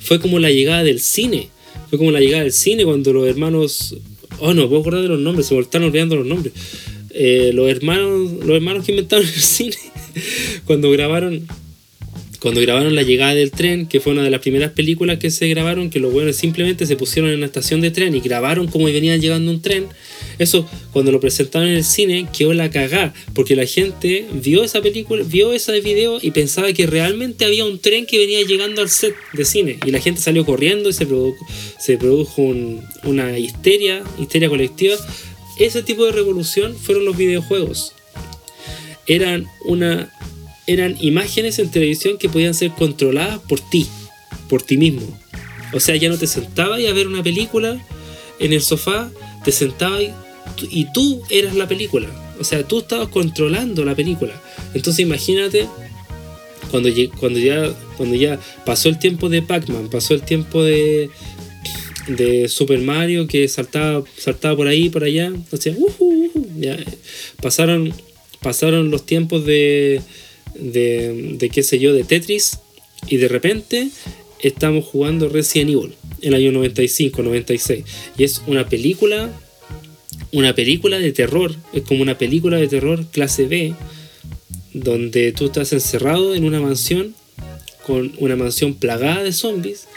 [0.00, 1.48] Fue como la llegada del cine,
[1.88, 3.96] fue como la llegada del cine cuando los hermanos,
[4.38, 6.52] oh no, puedo acordar de los nombres, se me están olvidando los nombres.
[7.12, 9.76] Eh, los hermanos los hermanos que inventaron el cine
[10.64, 11.46] cuando grabaron
[12.40, 15.46] cuando grabaron La llegada del tren, que fue una de las primeras películas que se
[15.48, 18.86] grabaron, que los buenos simplemente se pusieron en una estación de tren y grabaron como
[18.86, 19.86] venían llegando un tren,
[20.38, 24.80] eso cuando lo presentaron en el cine quedó la cagá, porque la gente vio esa
[24.80, 28.88] película, vio ese video y pensaba que realmente había un tren que venía llegando al
[28.88, 31.46] set de cine y la gente salió corriendo y se produjo,
[31.78, 32.54] se produjo
[33.04, 34.96] una histeria, histeria colectiva.
[35.60, 37.94] Ese tipo de revolución fueron los videojuegos
[39.10, 40.12] eran una
[40.68, 43.88] eran imágenes en televisión que podían ser controladas por ti,
[44.48, 45.02] por ti mismo.
[45.72, 47.84] O sea, ya no te sentabas a ver una película
[48.38, 49.10] en el sofá,
[49.44, 50.04] te sentabas
[50.70, 52.08] y, tú eras la película.
[52.38, 54.40] O sea, tú estabas controlando la película.
[54.72, 55.66] Entonces imagínate
[56.70, 61.10] cuando, cuando, ya, cuando ya pasó el tiempo de Pac-Man, pasó el tiempo de,
[62.06, 65.32] de Super Mario que saltaba, saltaba por ahí, por allá.
[66.58, 66.76] Ya,
[67.40, 67.94] pasaron
[68.40, 70.00] pasaron los tiempos de,
[70.54, 72.58] de, qué sé yo, de Tetris
[73.06, 73.88] y de repente
[74.40, 77.84] estamos jugando Resident Evil, el año 95, 96.
[78.16, 79.30] Y es una película,
[80.32, 83.74] una película de terror, es como una película de terror clase B,
[84.72, 87.14] donde tú estás encerrado en una mansión,
[87.86, 89.88] con una mansión plagada de zombies,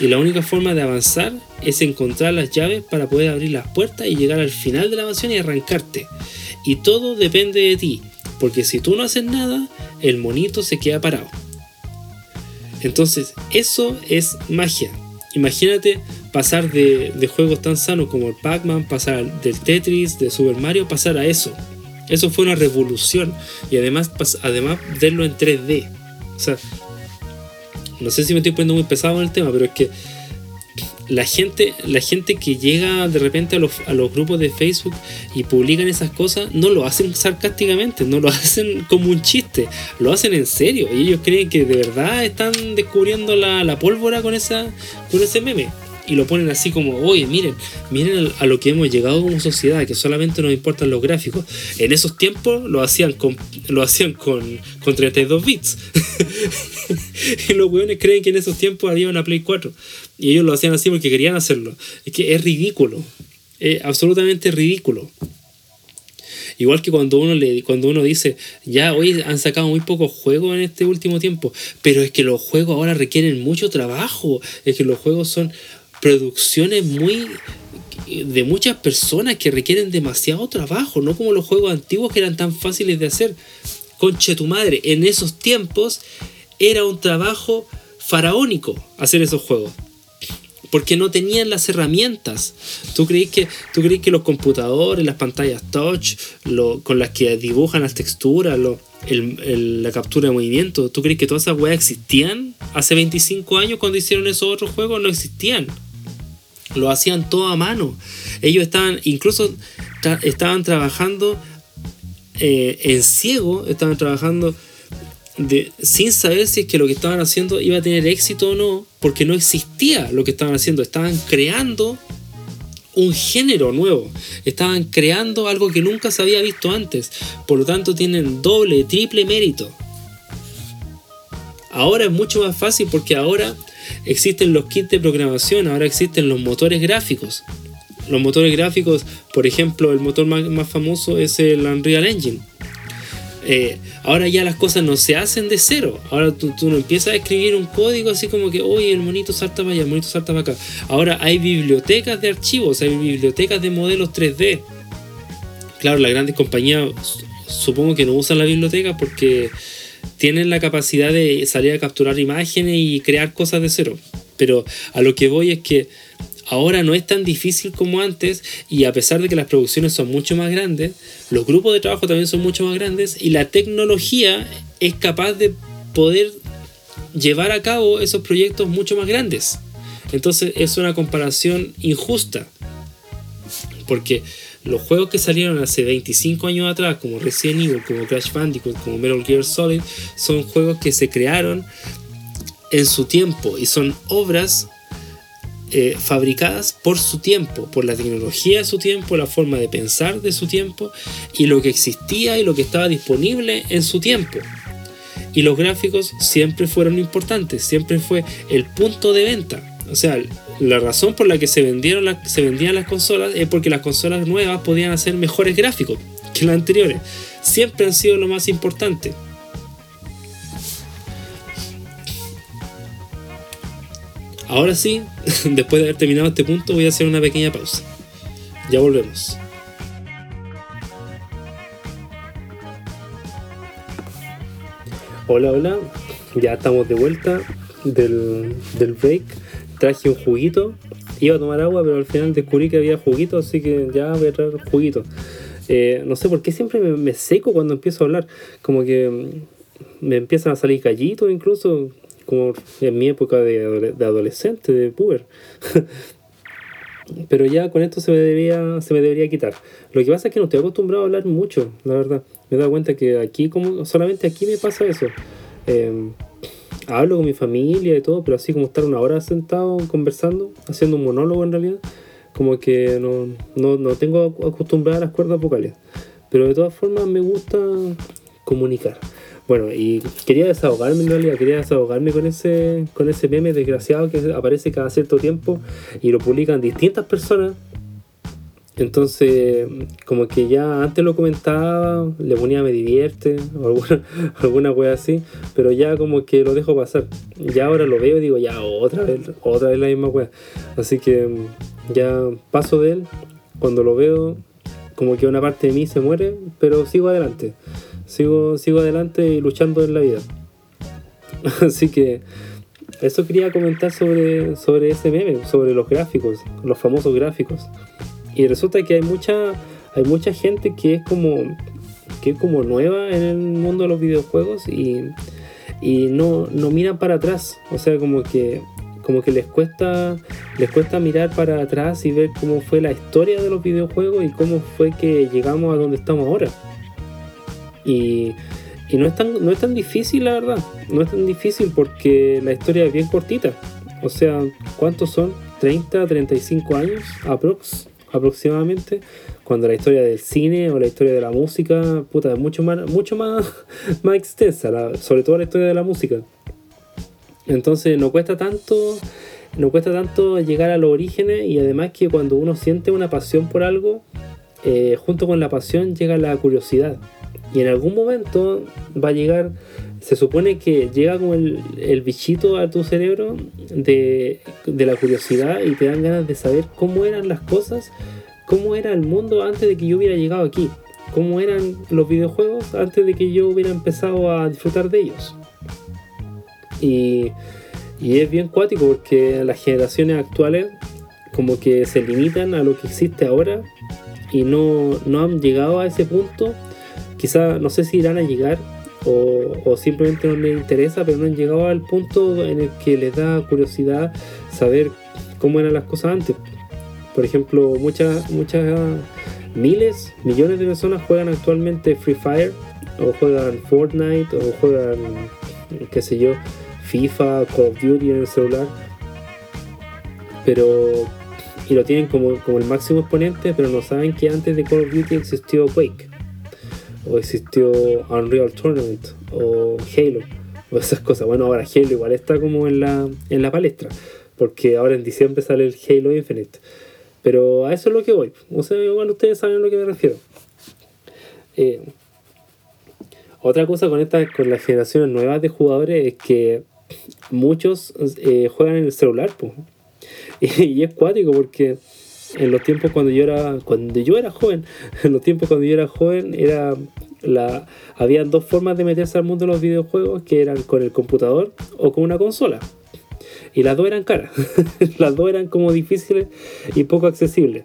[0.00, 1.32] y la única forma de avanzar
[1.62, 5.04] es encontrar las llaves para poder abrir las puertas y llegar al final de la
[5.04, 6.06] mansión y arrancarte.
[6.64, 8.02] Y todo depende de ti,
[8.38, 9.68] porque si tú no haces nada,
[10.00, 11.26] el monito se queda parado.
[12.82, 14.92] Entonces, eso es magia.
[15.34, 16.00] Imagínate
[16.32, 21.18] pasar de, juegos tan sanos como el Pac-Man, pasar del Tetris, de Super Mario, pasar
[21.18, 21.52] a eso.
[22.08, 23.34] Eso fue una revolución.
[23.70, 24.10] Y además,
[24.42, 25.88] además verlo en 3D.
[26.36, 26.56] O sea,
[28.00, 29.90] no sé si me estoy poniendo muy pesado en el tema, pero es que
[31.08, 34.94] la gente, la gente que llega de repente a los, a los, grupos de Facebook
[35.34, 40.12] y publican esas cosas, no lo hacen sarcásticamente, no lo hacen como un chiste, lo
[40.12, 40.88] hacen en serio.
[40.92, 44.66] Y ellos creen que de verdad están descubriendo la, la pólvora con, esa,
[45.10, 45.68] con ese meme
[46.08, 47.54] y lo ponen así como, oye, miren,
[47.90, 51.44] miren a lo que hemos llegado como sociedad, que solamente nos importan los gráficos.
[51.78, 53.36] En esos tiempos lo hacían con,
[53.68, 55.78] lo hacían con, con 32 bits.
[57.48, 59.72] y los weones creen que en esos tiempos había una Play 4.
[60.18, 61.76] Y ellos lo hacían así porque querían hacerlo.
[62.04, 63.02] Es que es ridículo.
[63.60, 65.10] Es absolutamente ridículo.
[66.58, 70.56] Igual que cuando uno, le, cuando uno dice, ya hoy han sacado muy pocos juegos
[70.56, 74.84] en este último tiempo, pero es que los juegos ahora requieren mucho trabajo, es que
[74.84, 75.52] los juegos son
[76.00, 77.28] producciones muy
[78.06, 82.54] de muchas personas que requieren demasiado trabajo, no como los juegos antiguos que eran tan
[82.54, 83.36] fáciles de hacer.
[83.98, 86.00] Conche tu madre, en esos tiempos
[86.58, 87.66] era un trabajo
[87.98, 89.72] faraónico hacer esos juegos.
[90.70, 92.54] Porque no tenían las herramientas.
[92.94, 97.38] ¿Tú crees que, tú crees que los computadores, las pantallas touch, lo, con las que
[97.38, 98.78] dibujan las texturas, lo,
[99.10, 103.96] la captura de movimiento, ¿tú crees que todas esas weas existían hace 25 años cuando
[103.96, 105.00] hicieron esos otros juegos?
[105.00, 105.68] No existían
[106.74, 107.96] lo hacían todo a mano.
[108.42, 109.54] Ellos estaban, incluso
[110.22, 111.36] estaban trabajando
[112.40, 114.54] eh, en ciego, estaban trabajando
[115.38, 118.54] de, sin saber si es que lo que estaban haciendo iba a tener éxito o
[118.54, 120.82] no, porque no existía lo que estaban haciendo.
[120.82, 121.98] Estaban creando
[122.94, 124.10] un género nuevo.
[124.44, 127.10] Estaban creando algo que nunca se había visto antes.
[127.46, 129.70] Por lo tanto, tienen doble, triple mérito.
[131.70, 133.54] Ahora es mucho más fácil porque ahora
[134.04, 137.44] existen los kits de programación, ahora existen los motores gráficos.
[138.08, 139.04] Los motores gráficos,
[139.34, 142.38] por ejemplo, el motor más, famoso es el Unreal Engine.
[143.44, 146.00] eh, ahora ya las cosas no se hacen de cero.
[146.10, 149.32] Ahora tú, tú, no empiezas a escribir un código así como que, oye, el monito
[149.32, 150.56] salta para allá, el monito salta para acá.
[150.88, 154.62] Ahora hay bibliotecas de archivos, hay bibliotecas de modelos 3D.
[155.80, 156.90] Claro, las grandes compañías
[157.46, 159.50] supongo que no usan la biblioteca porque
[160.18, 163.98] tienen la capacidad de salir a capturar imágenes y crear cosas de cero.
[164.36, 165.88] Pero a lo que voy es que
[166.46, 170.08] ahora no es tan difícil como antes y a pesar de que las producciones son
[170.10, 170.92] mucho más grandes,
[171.30, 174.46] los grupos de trabajo también son mucho más grandes y la tecnología
[174.80, 175.54] es capaz de
[175.94, 176.32] poder
[177.14, 179.58] llevar a cabo esos proyectos mucho más grandes.
[180.12, 182.46] Entonces es una comparación injusta.
[183.86, 184.22] Porque
[184.68, 188.98] los juegos que salieron hace 25 años atrás, como Resident Evil, como Crash Bandicoot, como
[188.98, 189.80] Metal Gear Solid,
[190.14, 191.64] son juegos que se crearon
[192.70, 194.68] en su tiempo y son obras
[195.70, 200.20] eh, fabricadas por su tiempo, por la tecnología de su tiempo, la forma de pensar
[200.20, 200.92] de su tiempo
[201.32, 204.38] y lo que existía y lo que estaba disponible en su tiempo.
[205.32, 209.78] Y los gráficos siempre fueron importantes, siempre fue el punto de venta.
[209.90, 210.18] O sea,
[210.60, 214.26] la razón por la que se, vendieron se vendían las consolas es porque las consolas
[214.26, 215.98] nuevas podían hacer mejores gráficos
[216.34, 217.00] que las anteriores.
[217.42, 219.12] Siempre han sido lo más importante.
[224.48, 225.02] Ahora sí,
[225.44, 227.82] después de haber terminado este punto, voy a hacer una pequeña pausa.
[228.70, 229.36] Ya volvemos.
[235.26, 235.76] Hola, hola.
[236.34, 237.40] Ya estamos de vuelta
[237.84, 239.22] del, del break.
[239.78, 240.74] Traje un juguito.
[241.20, 244.28] Iba a tomar agua, pero al final descubrí que había juguito, así que ya voy
[244.28, 245.02] a traer juguito.
[245.68, 248.26] Eh, no sé por qué siempre me, me, seco cuando empiezo a hablar.
[248.62, 249.42] Como que
[250.00, 251.90] me empiezan a salir gallitos incluso
[252.28, 255.24] como en mi época de, adolescente, de puber.
[257.30, 259.54] Pero ya con esto se me, debería, se me debería quitar.
[259.94, 262.22] Lo que pasa es que no estoy acostumbrado a hablar mucho, la verdad.
[262.50, 265.06] Me he dado cuenta que aquí, como solamente aquí me pasa eso.
[265.66, 266.10] Eh,
[266.88, 270.96] hablo con mi familia y todo, pero así como estar una hora sentado conversando, haciendo
[270.96, 271.78] un monólogo en realidad,
[272.34, 275.74] como que no, no, no tengo acostumbrado a las cuerdas vocales.
[276.30, 277.58] Pero de todas formas me gusta
[278.44, 278.98] comunicar.
[279.46, 284.32] Bueno, y quería desahogarme en realidad, quería desahogarme con ese, con ese meme desgraciado que
[284.34, 285.58] aparece cada cierto tiempo
[286.02, 287.52] y lo publican distintas personas.
[288.78, 289.68] Entonces,
[290.06, 294.02] como que ya antes lo comentaba, le ponía me divierte o alguna,
[294.40, 295.22] alguna wea así,
[295.54, 297.06] pero ya como que lo dejo pasar.
[297.36, 300.30] Ya ahora lo veo y digo, ya otra vez, otra vez la misma wea.
[300.76, 301.28] Así que
[301.92, 303.04] ya paso de él,
[303.58, 304.36] cuando lo veo,
[304.94, 307.54] como que una parte de mí se muere, pero sigo adelante
[308.08, 310.18] sigo, sigo adelante y luchando en la vida.
[311.60, 312.22] Así que
[313.00, 317.68] eso quería comentar sobre, sobre ese meme, sobre los gráficos, los famosos gráficos.
[318.38, 319.52] Y resulta que hay mucha,
[319.96, 321.56] hay mucha gente que es como
[322.22, 325.10] que es como nueva en el mundo de los videojuegos y,
[325.80, 327.58] y no, no miran para atrás.
[327.72, 328.62] O sea, como que
[329.02, 330.16] como que les cuesta
[330.56, 334.28] les cuesta mirar para atrás y ver cómo fue la historia de los videojuegos y
[334.28, 336.48] cómo fue que llegamos a donde estamos ahora.
[337.84, 338.34] Y,
[338.92, 340.58] no, es tan, no es tan difícil, la verdad.
[340.90, 343.50] No es tan difícil porque la historia es bien cortita.
[344.00, 344.40] O sea,
[344.76, 345.32] ¿cuántos son?
[345.60, 349.00] 30, 35 años aprox, aproximadamente.
[349.44, 352.88] Cuando la historia del cine o la historia de la música, puta, es mucho más,
[352.90, 353.52] mucho más,
[354.02, 356.16] más extensa, sobre todo la historia de la música.
[357.46, 358.98] Entonces no cuesta tanto
[359.56, 363.48] no cuesta tanto llegar a los orígenes y además que cuando uno siente una pasión
[363.48, 364.02] por algo,
[364.64, 366.96] eh, junto con la pasión llega la curiosidad.
[367.54, 368.64] Y en algún momento
[369.02, 369.52] va a llegar,
[370.00, 373.36] se supone que llega como el, el bichito a tu cerebro
[373.70, 377.90] de, de, la curiosidad y te dan ganas de saber cómo eran las cosas,
[378.46, 380.68] cómo era el mundo antes de que yo hubiera llegado aquí,
[381.12, 385.34] cómo eran los videojuegos antes de que yo hubiera empezado a disfrutar de ellos.
[386.80, 387.32] Y,
[388.00, 390.68] y es bien cuático porque las generaciones actuales
[391.32, 393.62] como que se limitan a lo que existe ahora
[394.32, 396.54] y no, no han llegado a ese punto
[397.16, 398.58] quizá no sé si irán a llegar
[399.04, 403.14] o, simplemente no les interesa, pero no han llegado al punto en el que les
[403.14, 404.12] da curiosidad
[404.50, 404.90] saber
[405.38, 406.36] cómo eran las cosas antes.
[407.14, 408.78] Por ejemplo, muchas, muchas,
[409.54, 412.52] miles, millones de personas juegan actualmente Free Fire,
[412.98, 414.98] o juegan Fortnite, o juegan,
[415.90, 416.32] qué sé yo,
[416.84, 418.66] FIFA, Call of Duty en el celular.
[420.44, 420.66] Pero,
[421.68, 424.86] y lo tienen como, como el máximo exponente, pero no saben que antes de Call
[424.86, 426.07] of Duty existió Quake
[427.10, 427.70] o existió
[428.08, 430.20] Unreal Tournament o Halo
[430.70, 431.26] o esas cosas.
[431.26, 433.88] Bueno, ahora Halo igual está como en la, en la palestra,
[434.36, 436.58] porque ahora en diciembre sale el Halo Infinite.
[437.22, 438.32] Pero a eso es lo que voy.
[438.54, 440.16] O sea, igual ustedes saben a lo que me refiero.
[441.56, 441.80] Eh,
[443.40, 446.62] otra cosa con esta, con las generaciones nuevas de jugadores es que
[447.30, 449.52] muchos eh, juegan en el celular, pues.
[450.40, 451.78] Y, es cuático porque
[452.36, 454.64] en los tiempos cuando yo era cuando yo era joven,
[455.02, 456.74] en los tiempos cuando yo era joven era
[457.22, 457.66] la
[457.96, 461.52] habían dos formas de meterse al mundo de los videojuegos que eran con el computador
[461.76, 462.60] o con una consola.
[463.54, 464.30] Y las dos eran caras.
[464.98, 466.28] las dos eran como difíciles
[466.74, 467.64] y poco accesibles.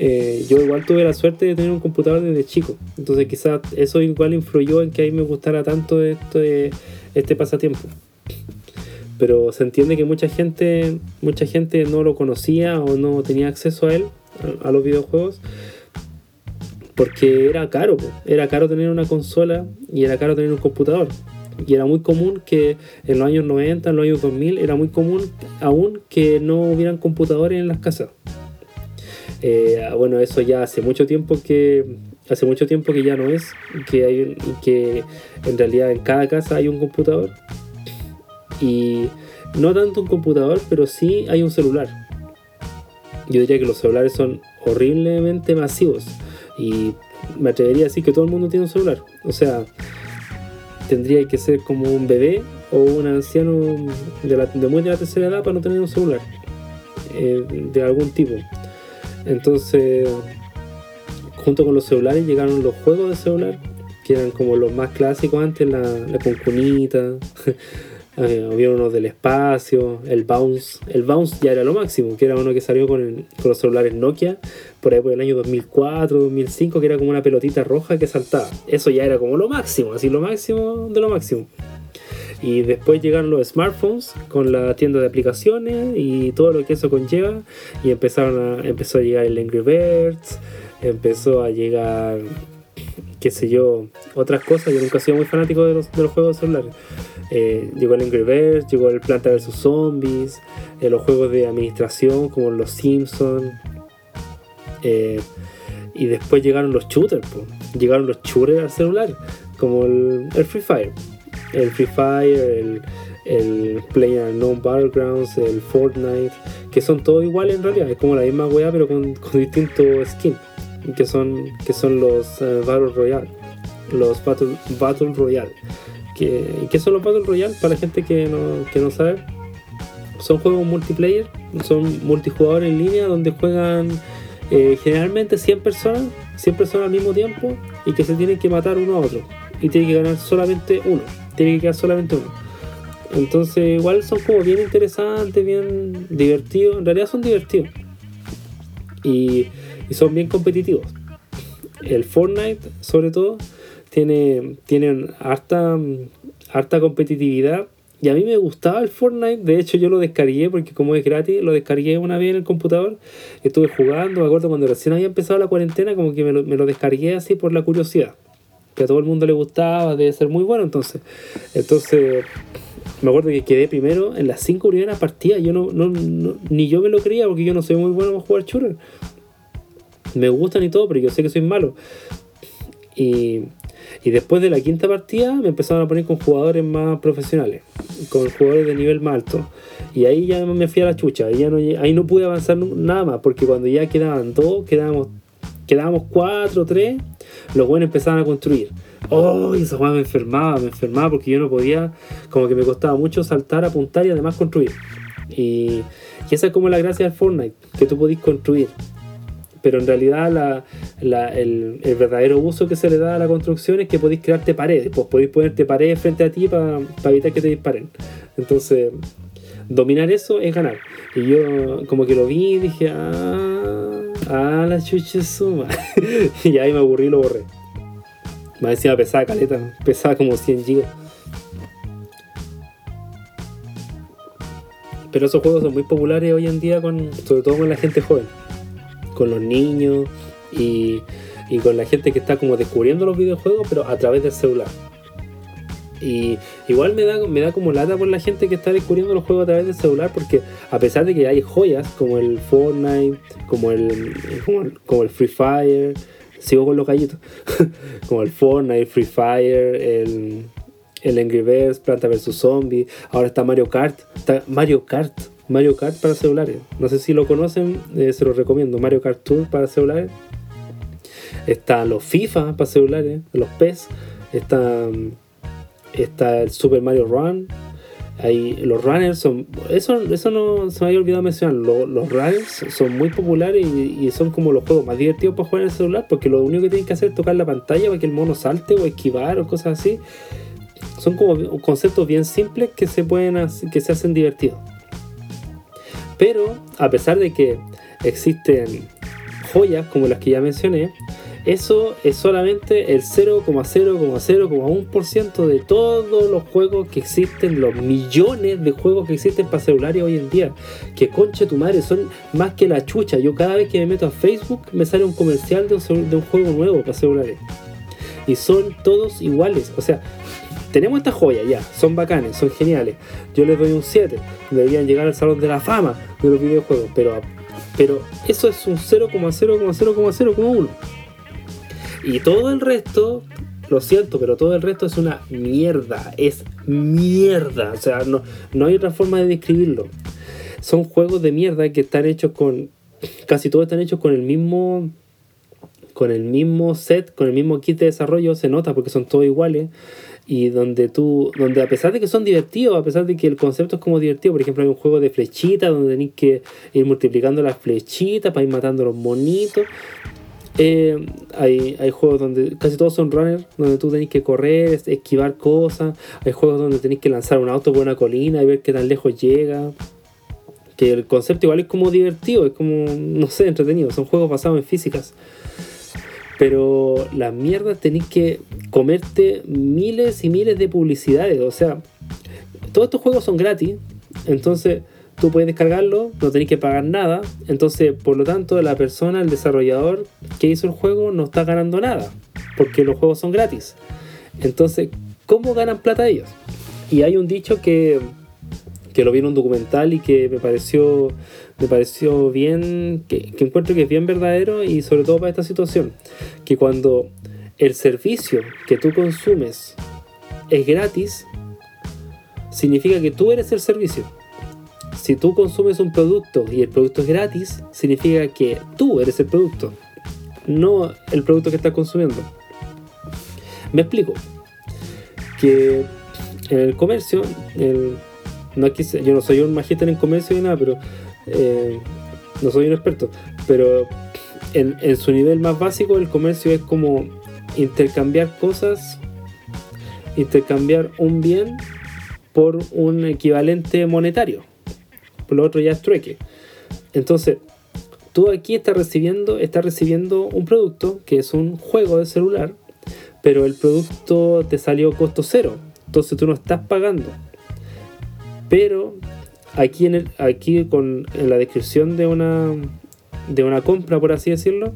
[0.00, 2.76] Eh, yo igual tuve la suerte de tener un computador desde chico.
[2.96, 6.40] Entonces quizás eso igual influyó en que a mí me gustara tanto esto
[7.14, 7.80] este pasatiempo.
[9.18, 13.88] Pero se entiende que mucha gente, mucha gente no lo conocía o no tenía acceso
[13.88, 14.04] a él,
[14.62, 15.40] a, los videojuegos,
[16.94, 17.96] porque era caro.
[18.24, 21.08] Era caro tener una consola y era caro tener un computador.
[21.66, 24.88] Y era muy común que en los años 90, en los años 2000, era muy
[24.88, 25.22] común
[25.60, 28.10] aún que no hubieran computadores en las casas.
[29.42, 31.84] Eh, bueno, eso ya hace mucho tiempo que
[32.28, 33.52] hace mucho tiempo que ya no es,
[33.90, 35.04] que hay que
[35.46, 37.30] en realidad en cada casa hay un computador
[38.60, 39.08] y
[39.58, 41.88] no tanto un computador, pero sí hay un celular.
[43.28, 46.06] Yo diría que los celulares son horriblemente masivos
[46.58, 46.94] y
[47.38, 49.02] me atrevería a decir que todo el mundo tiene un celular.
[49.24, 49.64] O sea,
[50.88, 52.42] tendría que ser como un bebé
[52.72, 53.52] o un anciano
[54.22, 56.20] de, la, muy de la tercera edad para no tener un celular
[57.14, 58.34] eh, de algún tipo.
[59.26, 60.08] Entonces,
[61.36, 63.58] junto con los celulares llegaron los juegos de celular,
[64.04, 67.18] que eran como los más clásicos antes, la, la concunita,
[68.20, 70.80] eh, había uno del espacio, el bounce.
[70.88, 74.38] El bounce ya era lo máximo, que era uno que salió con, los celulares Nokia,
[74.80, 78.48] por ahí por el año 2004, 2005, que era como una pelotita roja que saltaba.
[78.66, 81.46] Eso ya era como lo máximo, así lo máximo de lo máximo.
[82.40, 86.88] Y después llegaron los smartphones con la tienda de aplicaciones y todo lo que eso
[86.88, 87.42] conlleva.
[87.82, 90.38] Y empezaron a, empezó a llegar el Angry Birds,
[90.82, 92.20] empezó a llegar,
[93.20, 94.74] qué sé yo, otras cosas.
[94.74, 96.74] Yo nunca he sido muy fanático de los, de los juegos celulares.
[97.30, 100.40] Eh, llegó el Angry Birds, llegó el Planta vs Zombies,
[100.80, 103.52] eh, los juegos de administración como los Simpsons.
[104.82, 105.20] Eh,
[105.94, 107.26] y después llegaron los shooters,
[107.76, 109.16] llegaron los shooters al celular,
[109.58, 110.92] como el Free Fire
[111.52, 112.82] el Free Fire, el,
[113.24, 113.82] el
[114.62, 116.32] Battlegrounds, el Fortnite,
[116.70, 120.08] que son todos iguales en realidad, es como la misma weá pero con, con distintos
[120.08, 120.36] skins,
[120.96, 123.28] que son, que son los uh, Battle Royale,
[123.92, 125.52] los Battle, Battle Royale.
[126.14, 127.54] ¿Qué, ¿Qué son los Battle Royale?
[127.60, 129.24] Para la gente que no, que no sabe,
[130.18, 131.26] son juegos multiplayer,
[131.64, 133.88] son multijugador en línea donde juegan
[134.50, 136.02] eh, generalmente 100 personas,
[136.36, 137.56] 100 personas al mismo tiempo
[137.86, 139.22] y que se tienen que matar uno a otro
[139.60, 141.02] y tiene que ganar solamente uno
[141.38, 142.34] tiene que quedar solamente uno.
[143.12, 146.78] Entonces, igual son como bien interesantes, bien divertidos.
[146.78, 147.68] En realidad son divertidos.
[149.04, 149.46] Y,
[149.94, 150.86] son bien competitivos.
[151.82, 153.38] El Fortnite, sobre todo,
[153.90, 155.78] tiene, tiene harta,
[156.52, 157.66] harta competitividad.
[158.00, 159.42] Y a mí me gustaba el Fortnite.
[159.42, 162.44] De hecho, yo lo descargué porque, como es gratis, lo descargué una vez en el
[162.44, 162.98] computador.
[163.42, 164.20] Estuve jugando.
[164.20, 167.16] Me acuerdo cuando recién había empezado la cuarentena, como que me lo, me lo descargué
[167.16, 168.14] así por la curiosidad
[168.78, 171.02] que a todo el mundo le gustaba, debe ser muy bueno entonces.
[171.52, 172.24] Entonces,
[173.02, 175.42] me acuerdo que quedé primero en las cinco primeras partidas.
[175.42, 175.92] Yo no, no,
[176.48, 178.76] ni yo me lo creía porque yo no soy muy bueno para jugar shooter.
[180.14, 181.74] Me gustan y todo, pero yo sé que soy malo.
[182.94, 183.44] Y,
[184.02, 187.62] y después de la quinta partida me empezaron a poner con jugadores más profesionales,
[188.08, 189.48] con jugadores de nivel más alto.
[189.94, 193.04] Y ahí ya me fui a la chucha, ya no, ahí no pude avanzar nada
[193.04, 195.08] más, porque cuando ya quedaban dos, quedábamos,
[195.66, 197.00] quedábamos cuatro, tres,
[197.54, 198.70] los buenos empezaban a construir.
[199.10, 199.54] ¡Oh!
[199.54, 201.92] Y esa me enfermaba, me enfermaba porque yo no podía,
[202.30, 204.72] como que me costaba mucho saltar, apuntar y además construir.
[205.28, 205.82] Y,
[206.30, 208.68] esa es como la gracia del Fortnite, que tú podís construir.
[209.68, 210.64] Pero en realidad
[211.02, 214.88] el, verdadero uso que se le da a la construcción es que podéis crearte paredes,
[214.94, 217.90] pues podéis ponerte paredes frente a ti para evitar que te disparen.
[218.38, 218.90] Entonces,
[219.68, 220.78] dominar eso es ganar.
[221.14, 225.68] Y yo como que lo vi y dije, ah, la chucha suma.
[226.44, 227.42] y ahí me aburrí y lo borré.
[228.62, 230.88] Más encima pesaba caleta, pesaba como 100 gigas.
[235.12, 238.00] Pero esos juegos son muy populares hoy en día, con, sobre todo con la gente
[238.00, 238.24] joven,
[239.18, 240.08] con los niños
[240.52, 241.02] y,
[241.50, 244.68] y con la gente que está como descubriendo los videojuegos, pero a través del celular.
[246.00, 246.38] Y
[246.68, 249.42] igual me da, me da como lata por la gente que está descubriendo los juegos
[249.42, 250.40] a través del celular, porque
[250.70, 254.14] a pesar de que hay joyas como el Fortnite, como el,
[254.86, 255.94] como el, Free Fire,
[256.38, 257.18] sigo con los gallitos,
[258.08, 260.44] como el Fortnite, Free Fire, el,
[261.02, 265.12] el Angry Birds, Planta vs Zombie, ahora está Mario Kart, está Mario Kart,
[265.48, 266.58] Mario Kart para celulares.
[266.78, 268.78] No sé si lo conocen, eh, se los recomiendo.
[268.78, 270.10] Mario Kart Tour para celulares.
[271.46, 273.88] Está los FIFA para celulares, los PES
[274.32, 274.88] está,
[275.92, 277.48] está el Super Mario Run.
[278.18, 279.46] Hay, los runners son.
[279.70, 281.54] Eso, eso no se me había olvidado mencionar.
[281.54, 285.62] Los, los runners son muy populares y, son como los juegos más divertidos para jugar
[285.62, 287.98] en el celular porque lo único que tienen que hacer es tocar la pantalla para
[287.98, 289.98] que el mono salte o esquivar o cosas así.
[290.98, 294.58] Son como conceptos bien simples que se pueden que se hacen divertidos.
[296.18, 297.58] Pero a pesar de que
[298.04, 298.88] existen
[299.52, 300.92] joyas como las que ya mencioné,
[301.48, 309.06] eso es solamente el 0,0,0,1% de todos los juegos que existen, los millones de juegos
[309.06, 310.52] que existen para celulares hoy en día.
[310.94, 313.18] Que conche tu madre, son más que la chucha.
[313.18, 316.16] Yo cada vez que me meto a Facebook me sale un comercial de un, de
[316.16, 317.38] un juego nuevo para celulares.
[318.26, 319.72] Y son todos iguales.
[319.78, 320.02] O sea,
[320.72, 322.96] tenemos estas joyas ya, son bacanes, son geniales.
[323.34, 324.18] Yo les doy un 7.
[324.50, 326.90] Deberían llegar al salón de la fama de los videojuegos.
[326.94, 327.20] Pero,
[327.76, 330.68] pero eso es un 0,0,0,0,1.
[332.04, 333.22] Y todo el resto,
[333.68, 336.12] lo siento, pero todo el resto es una mierda.
[336.16, 337.72] Es mierda.
[337.72, 339.88] O sea, no, no hay otra forma de describirlo.
[340.60, 342.70] Son juegos de mierda que están hechos con.
[343.26, 344.90] Casi todos están hechos con el mismo.
[345.94, 349.24] Con el mismo set, con el mismo kit de desarrollo, se nota porque son todos
[349.24, 349.68] iguales.
[350.30, 353.36] Y donde tú, donde a pesar de que son divertidos, a pesar de que el
[353.36, 356.42] concepto es como divertido, por ejemplo, hay un juego de flechitas donde tenéis que
[356.74, 359.64] ir multiplicando las flechitas para ir matando a los monitos.
[360.58, 360.98] Eh,
[361.34, 365.36] hay, hay juegos donde casi todos son runners, donde tú tenés que correr, es- esquivar
[365.38, 365.96] cosas.
[366.26, 368.86] Hay juegos donde tenés que lanzar un auto por una colina y ver qué tan
[368.86, 369.70] lejos llega.
[370.76, 373.90] Que el concepto igual es como divertido, es como, no sé, entretenido.
[373.92, 375.14] Son juegos basados en físicas.
[376.38, 381.40] Pero la mierda tenés que comerte miles y miles de publicidades.
[381.40, 381.80] O sea,
[382.72, 383.76] todos estos juegos son gratis.
[384.26, 384.82] Entonces
[385.20, 387.22] tú puedes descargarlo, no tenés que pagar nada.
[387.48, 390.06] Entonces, por lo tanto, la persona, el desarrollador
[390.38, 392.10] que hizo el juego no está ganando nada.
[392.56, 393.74] Porque los juegos son gratis.
[394.40, 394.90] Entonces,
[395.26, 396.28] ¿cómo ganan plata ellos?
[396.90, 398.00] Y hay un dicho que,
[398.98, 401.06] que lo vi en un documental y que me pareció,
[401.60, 405.44] me pareció bien, que, que encuentro que es bien verdadero y sobre todo para esta
[405.44, 405.92] situación.
[406.44, 407.08] Que cuando
[407.58, 409.76] el servicio que tú consumes
[410.50, 411.24] es gratis,
[412.50, 414.02] significa que tú eres el servicio.
[415.00, 419.26] Si tú consumes un producto y el producto es gratis, significa que tú eres el
[419.26, 419.72] producto,
[420.48, 422.16] no el producto que estás consumiendo.
[423.72, 424.12] Me explico.
[425.40, 425.84] Que
[426.50, 427.22] en el comercio,
[427.54, 427.96] el-
[428.58, 430.78] no yo no soy un magíster en comercio ni nada, pero
[431.26, 431.78] eh,
[432.42, 433.10] no soy un experto,
[433.46, 433.86] pero
[434.54, 437.06] en, en su nivel más básico el comercio es como
[437.56, 438.98] intercambiar cosas,
[440.16, 441.56] intercambiar un bien
[442.32, 444.44] por un equivalente monetario.
[445.26, 446.16] Por lo otro ya es trueque.
[446.92, 447.38] Entonces,
[448.12, 452.54] tú aquí estás recibiendo, estás recibiendo un producto que es un juego de celular,
[453.22, 455.56] pero el producto te salió costo cero.
[455.86, 457.10] Entonces tú no estás pagando.
[458.48, 458.96] Pero
[459.54, 462.52] aquí en, el, aquí con, en la descripción de una,
[463.28, 464.72] de una compra, por así decirlo,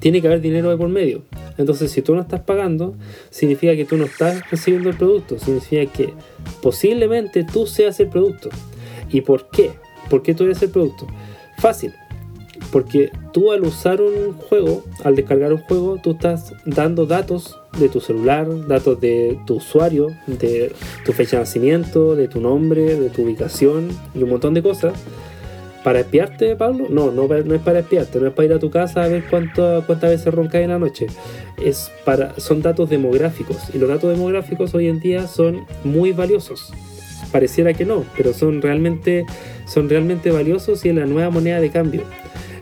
[0.00, 1.22] tiene que haber dinero de por medio.
[1.56, 2.94] Entonces, si tú no estás pagando,
[3.30, 5.38] significa que tú no estás recibiendo el producto.
[5.38, 6.12] Significa que
[6.62, 8.48] posiblemente tú seas el producto.
[9.10, 9.72] ¿Y por qué?
[10.08, 11.06] ¿Por qué tú eres el producto?
[11.58, 11.92] Fácil.
[12.72, 17.88] Porque tú al usar un juego, al descargar un juego, tú estás dando datos de
[17.88, 20.72] tu celular, datos de tu usuario, de
[21.04, 24.92] tu fecha de nacimiento, de tu nombre, de tu ubicación y un montón de cosas.
[25.82, 26.86] ¿Para espiarte, Pablo?
[26.90, 29.24] No, no, no es para espiarte, no es para ir a tu casa a ver
[29.30, 31.06] cuánto, cuántas veces roncas en la noche.
[31.62, 36.72] Es para, son datos demográficos y los datos demográficos hoy en día son muy valiosos.
[37.32, 39.24] Pareciera que no, pero son realmente,
[39.66, 42.02] son realmente valiosos y es la nueva moneda de cambio.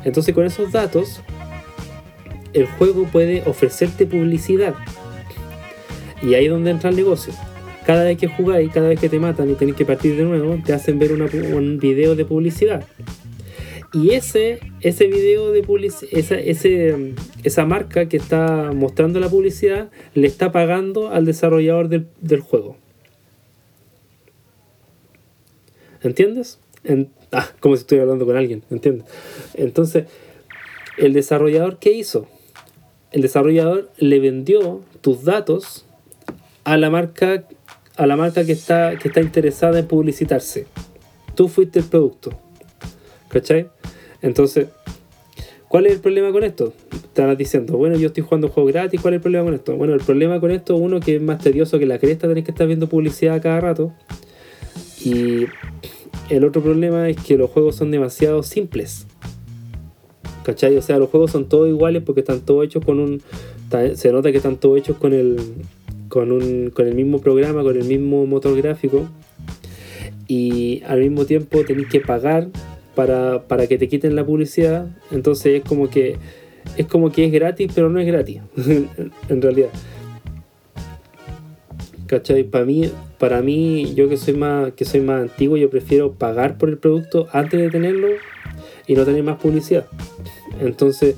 [0.06, 1.20] Entonces con esos datos
[2.52, 4.74] el juego puede ofrecerte publicidad.
[6.22, 7.34] Y ahí es donde entra el negocio.
[7.84, 10.56] Cada vez que jugáis, cada vez que te matan y tenéis que partir de nuevo,
[10.64, 12.86] te hacen ver un video de publicidad.
[13.92, 19.90] Y ese, ese video de publicidad, esa, ese, esa marca que está mostrando la publicidad,
[20.14, 22.76] le está pagando al desarrollador del, del juego.
[26.02, 26.60] ¿Entiendes?
[26.84, 29.06] En- ah, como si estuviera hablando con alguien, ¿entiendes?
[29.54, 30.06] Entonces,
[30.96, 32.26] el desarrollador, ¿qué hizo?
[33.12, 35.84] El desarrollador le vendió tus datos
[36.64, 37.44] a la marca,
[37.96, 40.66] a la marca que está, que está interesada en publicitarse.
[41.34, 42.32] Tú fuiste el producto.
[43.28, 43.68] ¿Cachai?
[44.22, 44.68] Entonces,
[45.68, 46.72] ¿cuál es el problema con esto?
[46.92, 49.76] Estarás diciendo, bueno, yo estoy jugando juego gratis, ¿cuál es el problema con esto?
[49.76, 52.50] Bueno, el problema con esto, uno que es más tedioso que la cresta, tenés que
[52.50, 53.92] estar viendo publicidad cada rato.
[55.04, 55.46] Y
[56.30, 59.06] el otro problema es que los juegos son demasiado simples.
[60.44, 60.76] ¿Cachai?
[60.76, 63.22] O sea, los juegos son todos iguales porque están todos hechos con un,
[63.94, 65.36] se nota que están todos hechos con el,
[66.08, 69.06] con, un, con el mismo programa, con el mismo motor gráfico.
[70.28, 72.48] Y al mismo tiempo tenéis que pagar
[72.94, 74.88] para, para que te quiten la publicidad.
[75.10, 76.16] Entonces es como que
[76.76, 78.40] es como que es gratis, pero no es gratis,
[79.28, 79.68] en realidad.
[82.06, 82.44] ¿Cachai?
[82.44, 86.56] Para mí, para mí, yo que soy más, que soy más antiguo, yo prefiero pagar
[86.58, 88.08] por el producto antes de tenerlo
[88.86, 89.86] y no tener más publicidad.
[90.60, 91.16] Entonces,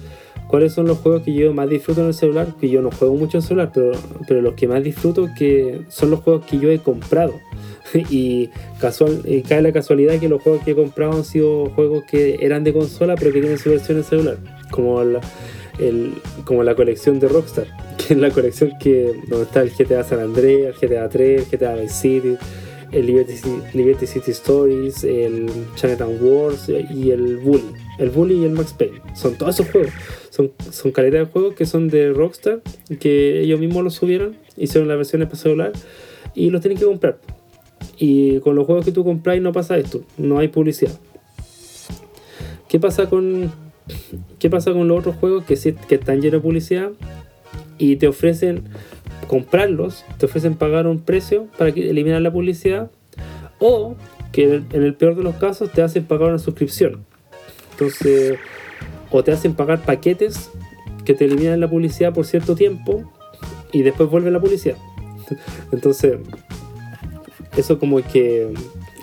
[0.49, 2.55] ¿cuáles son los juegos que yo más disfruto en el celular?
[2.61, 3.93] Que yo no juego mucho en celular, pero,
[4.27, 7.35] pero los que más disfruto que son los juegos que yo he comprado.
[8.11, 12.05] y, casual, y cae la casualidad que los juegos que he comprado han sido juegos
[12.05, 14.39] que eran de consola, pero que tienen su versión en celular.
[14.71, 15.21] Como la,
[15.79, 16.15] el,
[16.45, 17.67] como la colección de Rockstar,
[17.97, 21.59] que es la colección que donde está el GTA San Andreas, el GTA 3, el
[21.59, 22.37] GTA Vice City,
[22.93, 27.73] el Liberty, City Stories, el Chinatown Wars y el Bully.
[27.99, 29.01] El Bully y el Max Payne.
[29.15, 29.93] Son todos esos juegos.
[30.31, 32.63] Son, son de juegos que son de Rockstar,
[33.01, 35.73] que ellos mismos los subieron, hicieron las versiones para celular
[36.35, 37.19] y los tienen que comprar.
[37.99, 40.93] Y con los juegos que tú compras no pasa esto, no hay publicidad.
[42.69, 43.51] ¿Qué pasa con,
[44.39, 46.91] qué pasa con los otros juegos que, están llenos de publicidad
[47.79, 48.65] y te ofrecen
[49.27, 52.91] comprarlos, te ofrecen pagar un precio para eliminar la publicidad,
[53.59, 53.97] o
[54.33, 57.05] que en el peor de los casos te hacen pagar una suscripción.
[57.73, 58.39] Entonces,
[59.11, 60.51] o te hacen pagar paquetes
[61.05, 63.11] que te eliminan la publicidad por cierto tiempo
[63.73, 64.77] y después vuelve la publicidad.
[65.73, 66.19] Entonces,
[67.57, 68.53] eso como que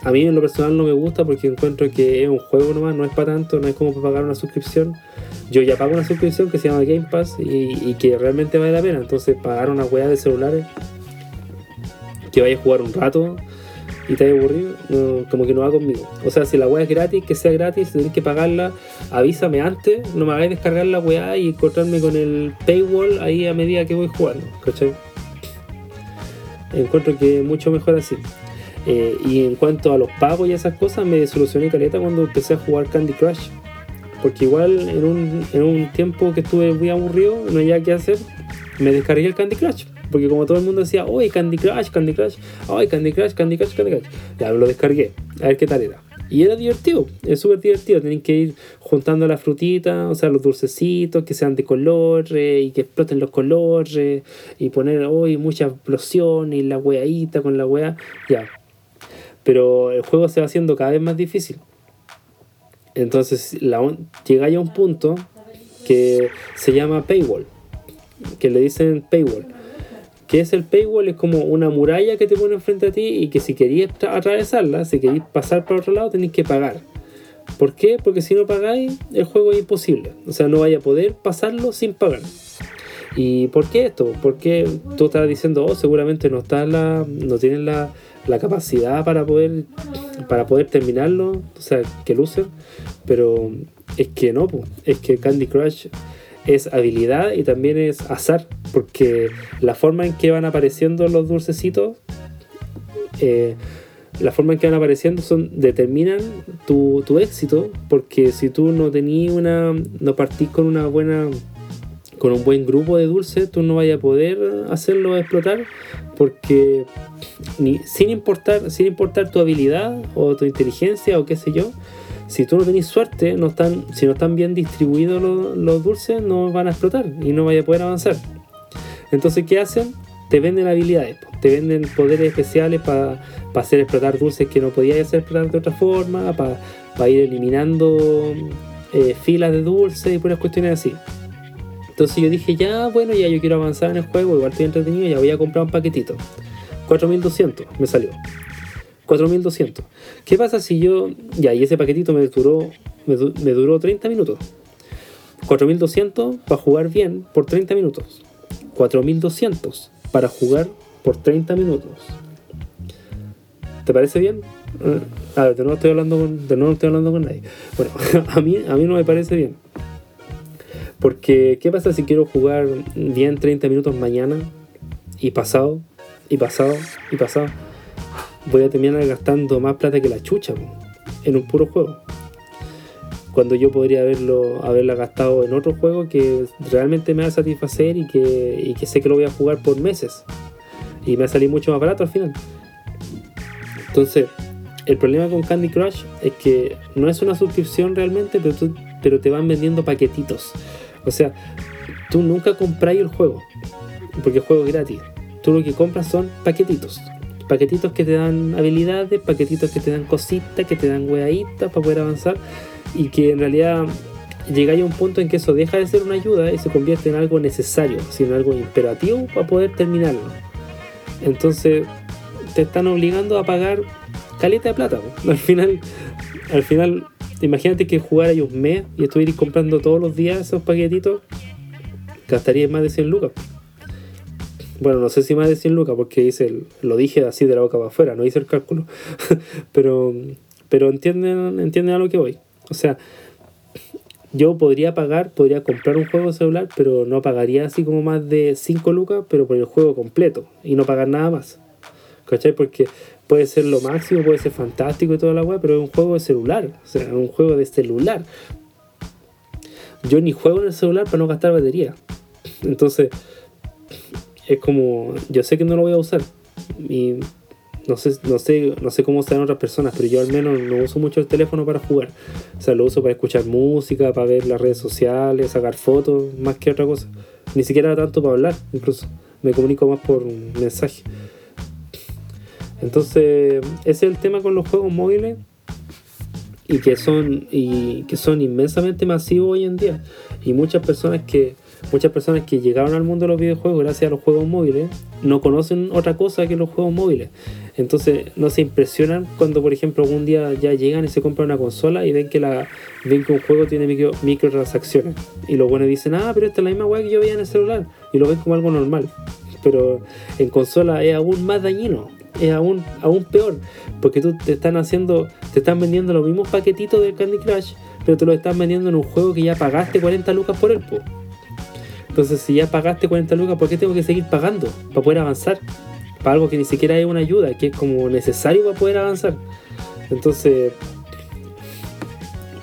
[0.05, 2.95] a mí en lo personal no me gusta porque encuentro que es un juego nomás,
[2.95, 4.95] no es para tanto, no es como para pagar una suscripción
[5.51, 8.81] yo ya pago una suscripción que se llama Game Pass y, que realmente vale la
[8.81, 8.99] pena.
[8.99, 10.65] Entonces, pagar una weá de celulares
[12.31, 13.35] que vaya a jugar un rato
[14.07, 14.75] y te haya aburrido,
[15.29, 16.07] como que no va conmigo.
[16.25, 18.71] O sea, si la weá es gratis, que sea gratis, tenés que pagarla,
[19.11, 23.53] avísame antes, no me hagáis descargar la weá y encontrarme con el paywall ahí a
[23.53, 24.93] medida que voy jugando, ¿cachai?
[26.73, 28.17] Encuentro que mucho mejor así.
[28.85, 32.53] Eh, y en cuanto a los pagos y esas cosas, me solucioné caleta cuando empecé
[32.53, 33.49] a jugar Candy Crush.
[34.21, 38.17] Porque igual en un, en un tiempo que estuve muy aburrido, no había qué hacer,
[38.79, 39.85] me descargué el Candy Crush.
[40.11, 42.35] Porque como todo el mundo decía, oye, Candy Crush, Candy Crush,
[42.69, 44.09] ay, Candy Crush, Candy Crush, Candy Crush.
[44.39, 45.11] Ya lo descargué,
[45.41, 46.01] a ver qué tal era.
[46.29, 48.01] Y era divertido, es súper divertido.
[48.01, 52.71] Tienen que ir juntando las frutitas, o sea, los dulcecitos que sean de color y
[52.71, 54.23] que exploten los colores
[54.57, 57.97] y poner hoy mucha explosión y la weadita con la wea.
[58.29, 58.47] Ya.
[59.45, 61.59] Pero el juego se va haciendo cada vez más difícil.
[62.95, 63.95] Entonces la,
[64.27, 65.15] llega ya a un punto
[65.87, 67.45] que se llama paywall,
[68.39, 69.45] que le dicen paywall.
[70.27, 71.07] ¿Qué es el paywall?
[71.07, 74.83] Es como una muralla que te pone enfrente a ti y que si querías atravesarla,
[74.83, 76.81] si querías pasar para otro lado, tenéis que pagar.
[77.59, 77.97] ¿Por qué?
[78.03, 80.13] Porque si no pagáis, el juego es imposible.
[80.27, 82.21] O sea, no vaya a poder pasarlo sin pagar.
[83.15, 84.11] ¿Y por qué esto?
[84.21, 87.91] Porque tú estás diciendo, oh, seguramente no está la, no tienen la,
[88.41, 89.65] capacidad para poder
[90.27, 92.45] para poder terminarlo, o sea, que luce,
[93.05, 93.51] pero
[93.97, 94.47] es que no,
[94.83, 95.87] es que Candy Crush
[96.47, 99.29] es habilidad y también es azar, porque
[99.61, 101.97] la forma en que van apareciendo los dulcecitos,
[103.21, 103.55] eh,
[104.19, 106.19] la forma en que van apareciendo son determinan
[106.65, 111.29] tu, tu éxito, porque si tú no tenías una, no partís con una buena
[112.17, 115.65] con un buen grupo de dulces tú no vayas a poder hacerlo explotar
[116.17, 116.85] porque
[117.59, 121.71] ni, sin, importar, sin importar tu habilidad o tu inteligencia o qué sé yo,
[122.27, 123.35] si tú no tenés suerte,
[123.93, 127.63] si no están bien distribuidos los, dulces, no van a explotar y no vaya a
[127.63, 128.15] poder avanzar.
[129.11, 129.93] Entonces, ¿qué hacen?
[130.29, 133.21] Te venden habilidades, te venden poderes especiales para
[133.53, 138.33] hacer explotar dulces que no podías hacer explotar de otra forma, para ir eliminando
[138.91, 140.93] eh, filas de dulces y puras cuestiones así.
[141.95, 145.07] Entonces yo dije, ya, bueno, ya yo quiero avanzar en el juego, igual estoy entretenido,
[145.07, 146.17] ya voy a comprar un paquetito.
[146.89, 148.09] 4200 me salió.
[149.05, 149.85] 4200.
[150.25, 152.69] ¿Qué pasa si yo, ya, y ese paquetito me duró,
[153.05, 154.39] me, duró 30 minutos?
[155.47, 158.21] 4200 para jugar bien por 30 minutos.
[158.73, 160.67] 4200 para jugar
[161.01, 161.91] por 30 minutos.
[163.85, 164.41] ¿Te parece bien?
[165.37, 167.43] A ver, de nuevo estoy hablando con, de nuevo estoy hablando con nadie.
[167.77, 167.93] Bueno,
[168.35, 169.64] a mí, a mí no me parece bien.
[171.05, 174.37] Porque, ¿qué pasa si quiero jugar bien 30 minutos mañana
[175.19, 175.79] y pasado,
[176.29, 176.73] y pasado,
[177.11, 177.45] y pasado?
[178.51, 180.55] Voy a terminar gastando más plata que la chucha
[181.23, 181.99] en un puro juego.
[183.33, 187.97] Cuando yo podría haberlo, haberla gastado en otro juego que realmente me va a satisfacer
[187.97, 190.23] y que, y que sé que lo voy a jugar por meses.
[191.05, 192.33] Y me va a salir mucho más barato al final.
[193.89, 194.25] Entonces,
[194.87, 198.55] el problema con Candy Crush es que no es una suscripción realmente, pero,
[199.03, 200.51] pero te van vendiendo paquetitos.
[201.05, 201.33] O sea,
[202.09, 203.41] tú nunca compráis el juego,
[204.23, 204.99] porque el juego es gratis.
[205.43, 207.01] Tú lo que compras son paquetitos.
[207.47, 211.81] Paquetitos que te dan habilidades, paquetitos que te dan cositas, que te dan weaditas para
[211.81, 212.37] poder avanzar
[212.95, 213.85] y que en realidad
[214.51, 217.09] llegáis a un punto en que eso deja de ser una ayuda y se convierte
[217.09, 220.21] en algo necesario, sino algo imperativo para poder terminarlo.
[221.21, 221.85] Entonces
[222.55, 223.81] te están obligando a pagar
[224.39, 224.99] caleta de plata.
[225.27, 225.79] Al final,
[226.51, 227.07] al final,
[227.41, 231.21] imagínate que jugar ahí un mes y estuvieras comprando todos los días esos paquetitos,
[232.27, 233.31] gastarías más de 100 lucas.
[234.79, 237.61] Bueno, no sé si más de 100 lucas porque hice lo dije así de la
[237.61, 238.85] boca para afuera, no hice el cálculo.
[239.71, 240.13] pero
[240.69, 242.37] pero entienden, entienden a lo que voy.
[242.69, 242.97] O sea,
[244.33, 248.55] yo podría pagar, podría comprar un juego celular, pero no pagaría así como más de
[248.55, 251.59] 5 lucas, pero por el juego completo y no pagar nada más.
[252.25, 252.53] ¿Cachai?
[252.53, 252.87] Porque
[253.27, 256.13] puede ser lo máximo, puede ser fantástico y toda la web, pero es un juego
[256.13, 258.23] de celular, o sea, es un juego de celular.
[260.07, 261.95] Yo ni juego en el celular para no gastar batería.
[262.61, 263.09] Entonces,
[264.47, 266.21] es como, yo sé que no lo voy a usar.
[266.87, 267.15] Y
[267.87, 270.83] no sé, no sé, no sé cómo están otras personas, pero yo al menos no
[270.83, 272.09] uso mucho el teléfono para jugar.
[272.57, 276.57] O sea, lo uso para escuchar música, para ver las redes sociales, sacar fotos, más
[276.57, 277.07] que otra cosa.
[277.55, 279.07] Ni siquiera tanto para hablar, incluso.
[279.41, 281.03] Me comunico más por mensaje.
[282.81, 285.37] Entonces, ese es el tema con los juegos móviles
[286.67, 290.03] y que son y que son inmensamente masivos hoy en día
[290.43, 291.55] y muchas personas que
[291.91, 294.89] muchas personas que llegaron al mundo de los videojuegos gracias a los juegos móviles
[295.21, 297.29] no conocen otra cosa que los juegos móviles.
[297.77, 301.57] Entonces no se impresionan cuando, por ejemplo, algún día ya llegan y se compran una
[301.57, 302.67] consola y ven que la
[303.03, 305.15] ven que un juego tiene micro, microtransacciones.
[305.47, 307.39] Y los buenos dicen, ah, pero esta es la misma weá que yo veía en
[307.41, 307.85] el celular.
[308.13, 309.09] Y lo ven como algo normal.
[309.63, 310.01] Pero
[310.39, 312.14] en consola es aún más dañino.
[312.41, 313.59] Es aún, aún peor.
[314.01, 317.73] Porque tú te están haciendo, te están vendiendo los mismos paquetitos del Candy Crush,
[318.05, 320.79] pero te lo están vendiendo en un juego que ya pagaste 40 lucas por él.
[320.79, 320.97] Po.
[322.09, 324.67] Entonces, si ya pagaste 40 lucas, ¿por qué tengo que seguir pagando?
[324.89, 325.59] Para poder avanzar.
[326.19, 329.35] Para algo que ni siquiera es una ayuda, que es como necesario para poder avanzar.
[330.09, 330.71] Entonces,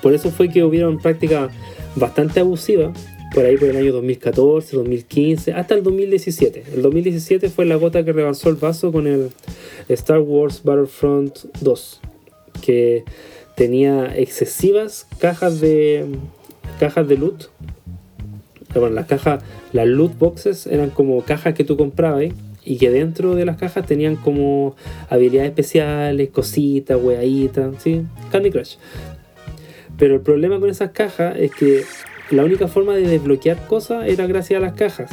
[0.01, 1.51] por eso fue que hubieron prácticas
[1.95, 2.91] bastante abusivas,
[3.33, 6.63] por ahí por el año 2014, 2015, hasta el 2017.
[6.75, 9.29] El 2017 fue la gota que rebasó el vaso con el
[9.89, 12.01] Star Wars Battlefront 2,
[12.61, 13.03] que
[13.55, 16.05] tenía excesivas cajas de
[16.79, 17.49] cajas de loot
[18.79, 22.25] bueno, las cajas, las loot boxes eran como cajas que tú comprabas
[22.65, 24.75] y que dentro de las cajas tenían como
[25.09, 28.03] habilidades especiales, cositas, weaditas, ¿sí?
[28.31, 28.75] Candy Crush.
[29.97, 31.83] Pero el problema con esas cajas es que
[32.33, 35.11] la única forma de desbloquear cosas era gracias a las cajas.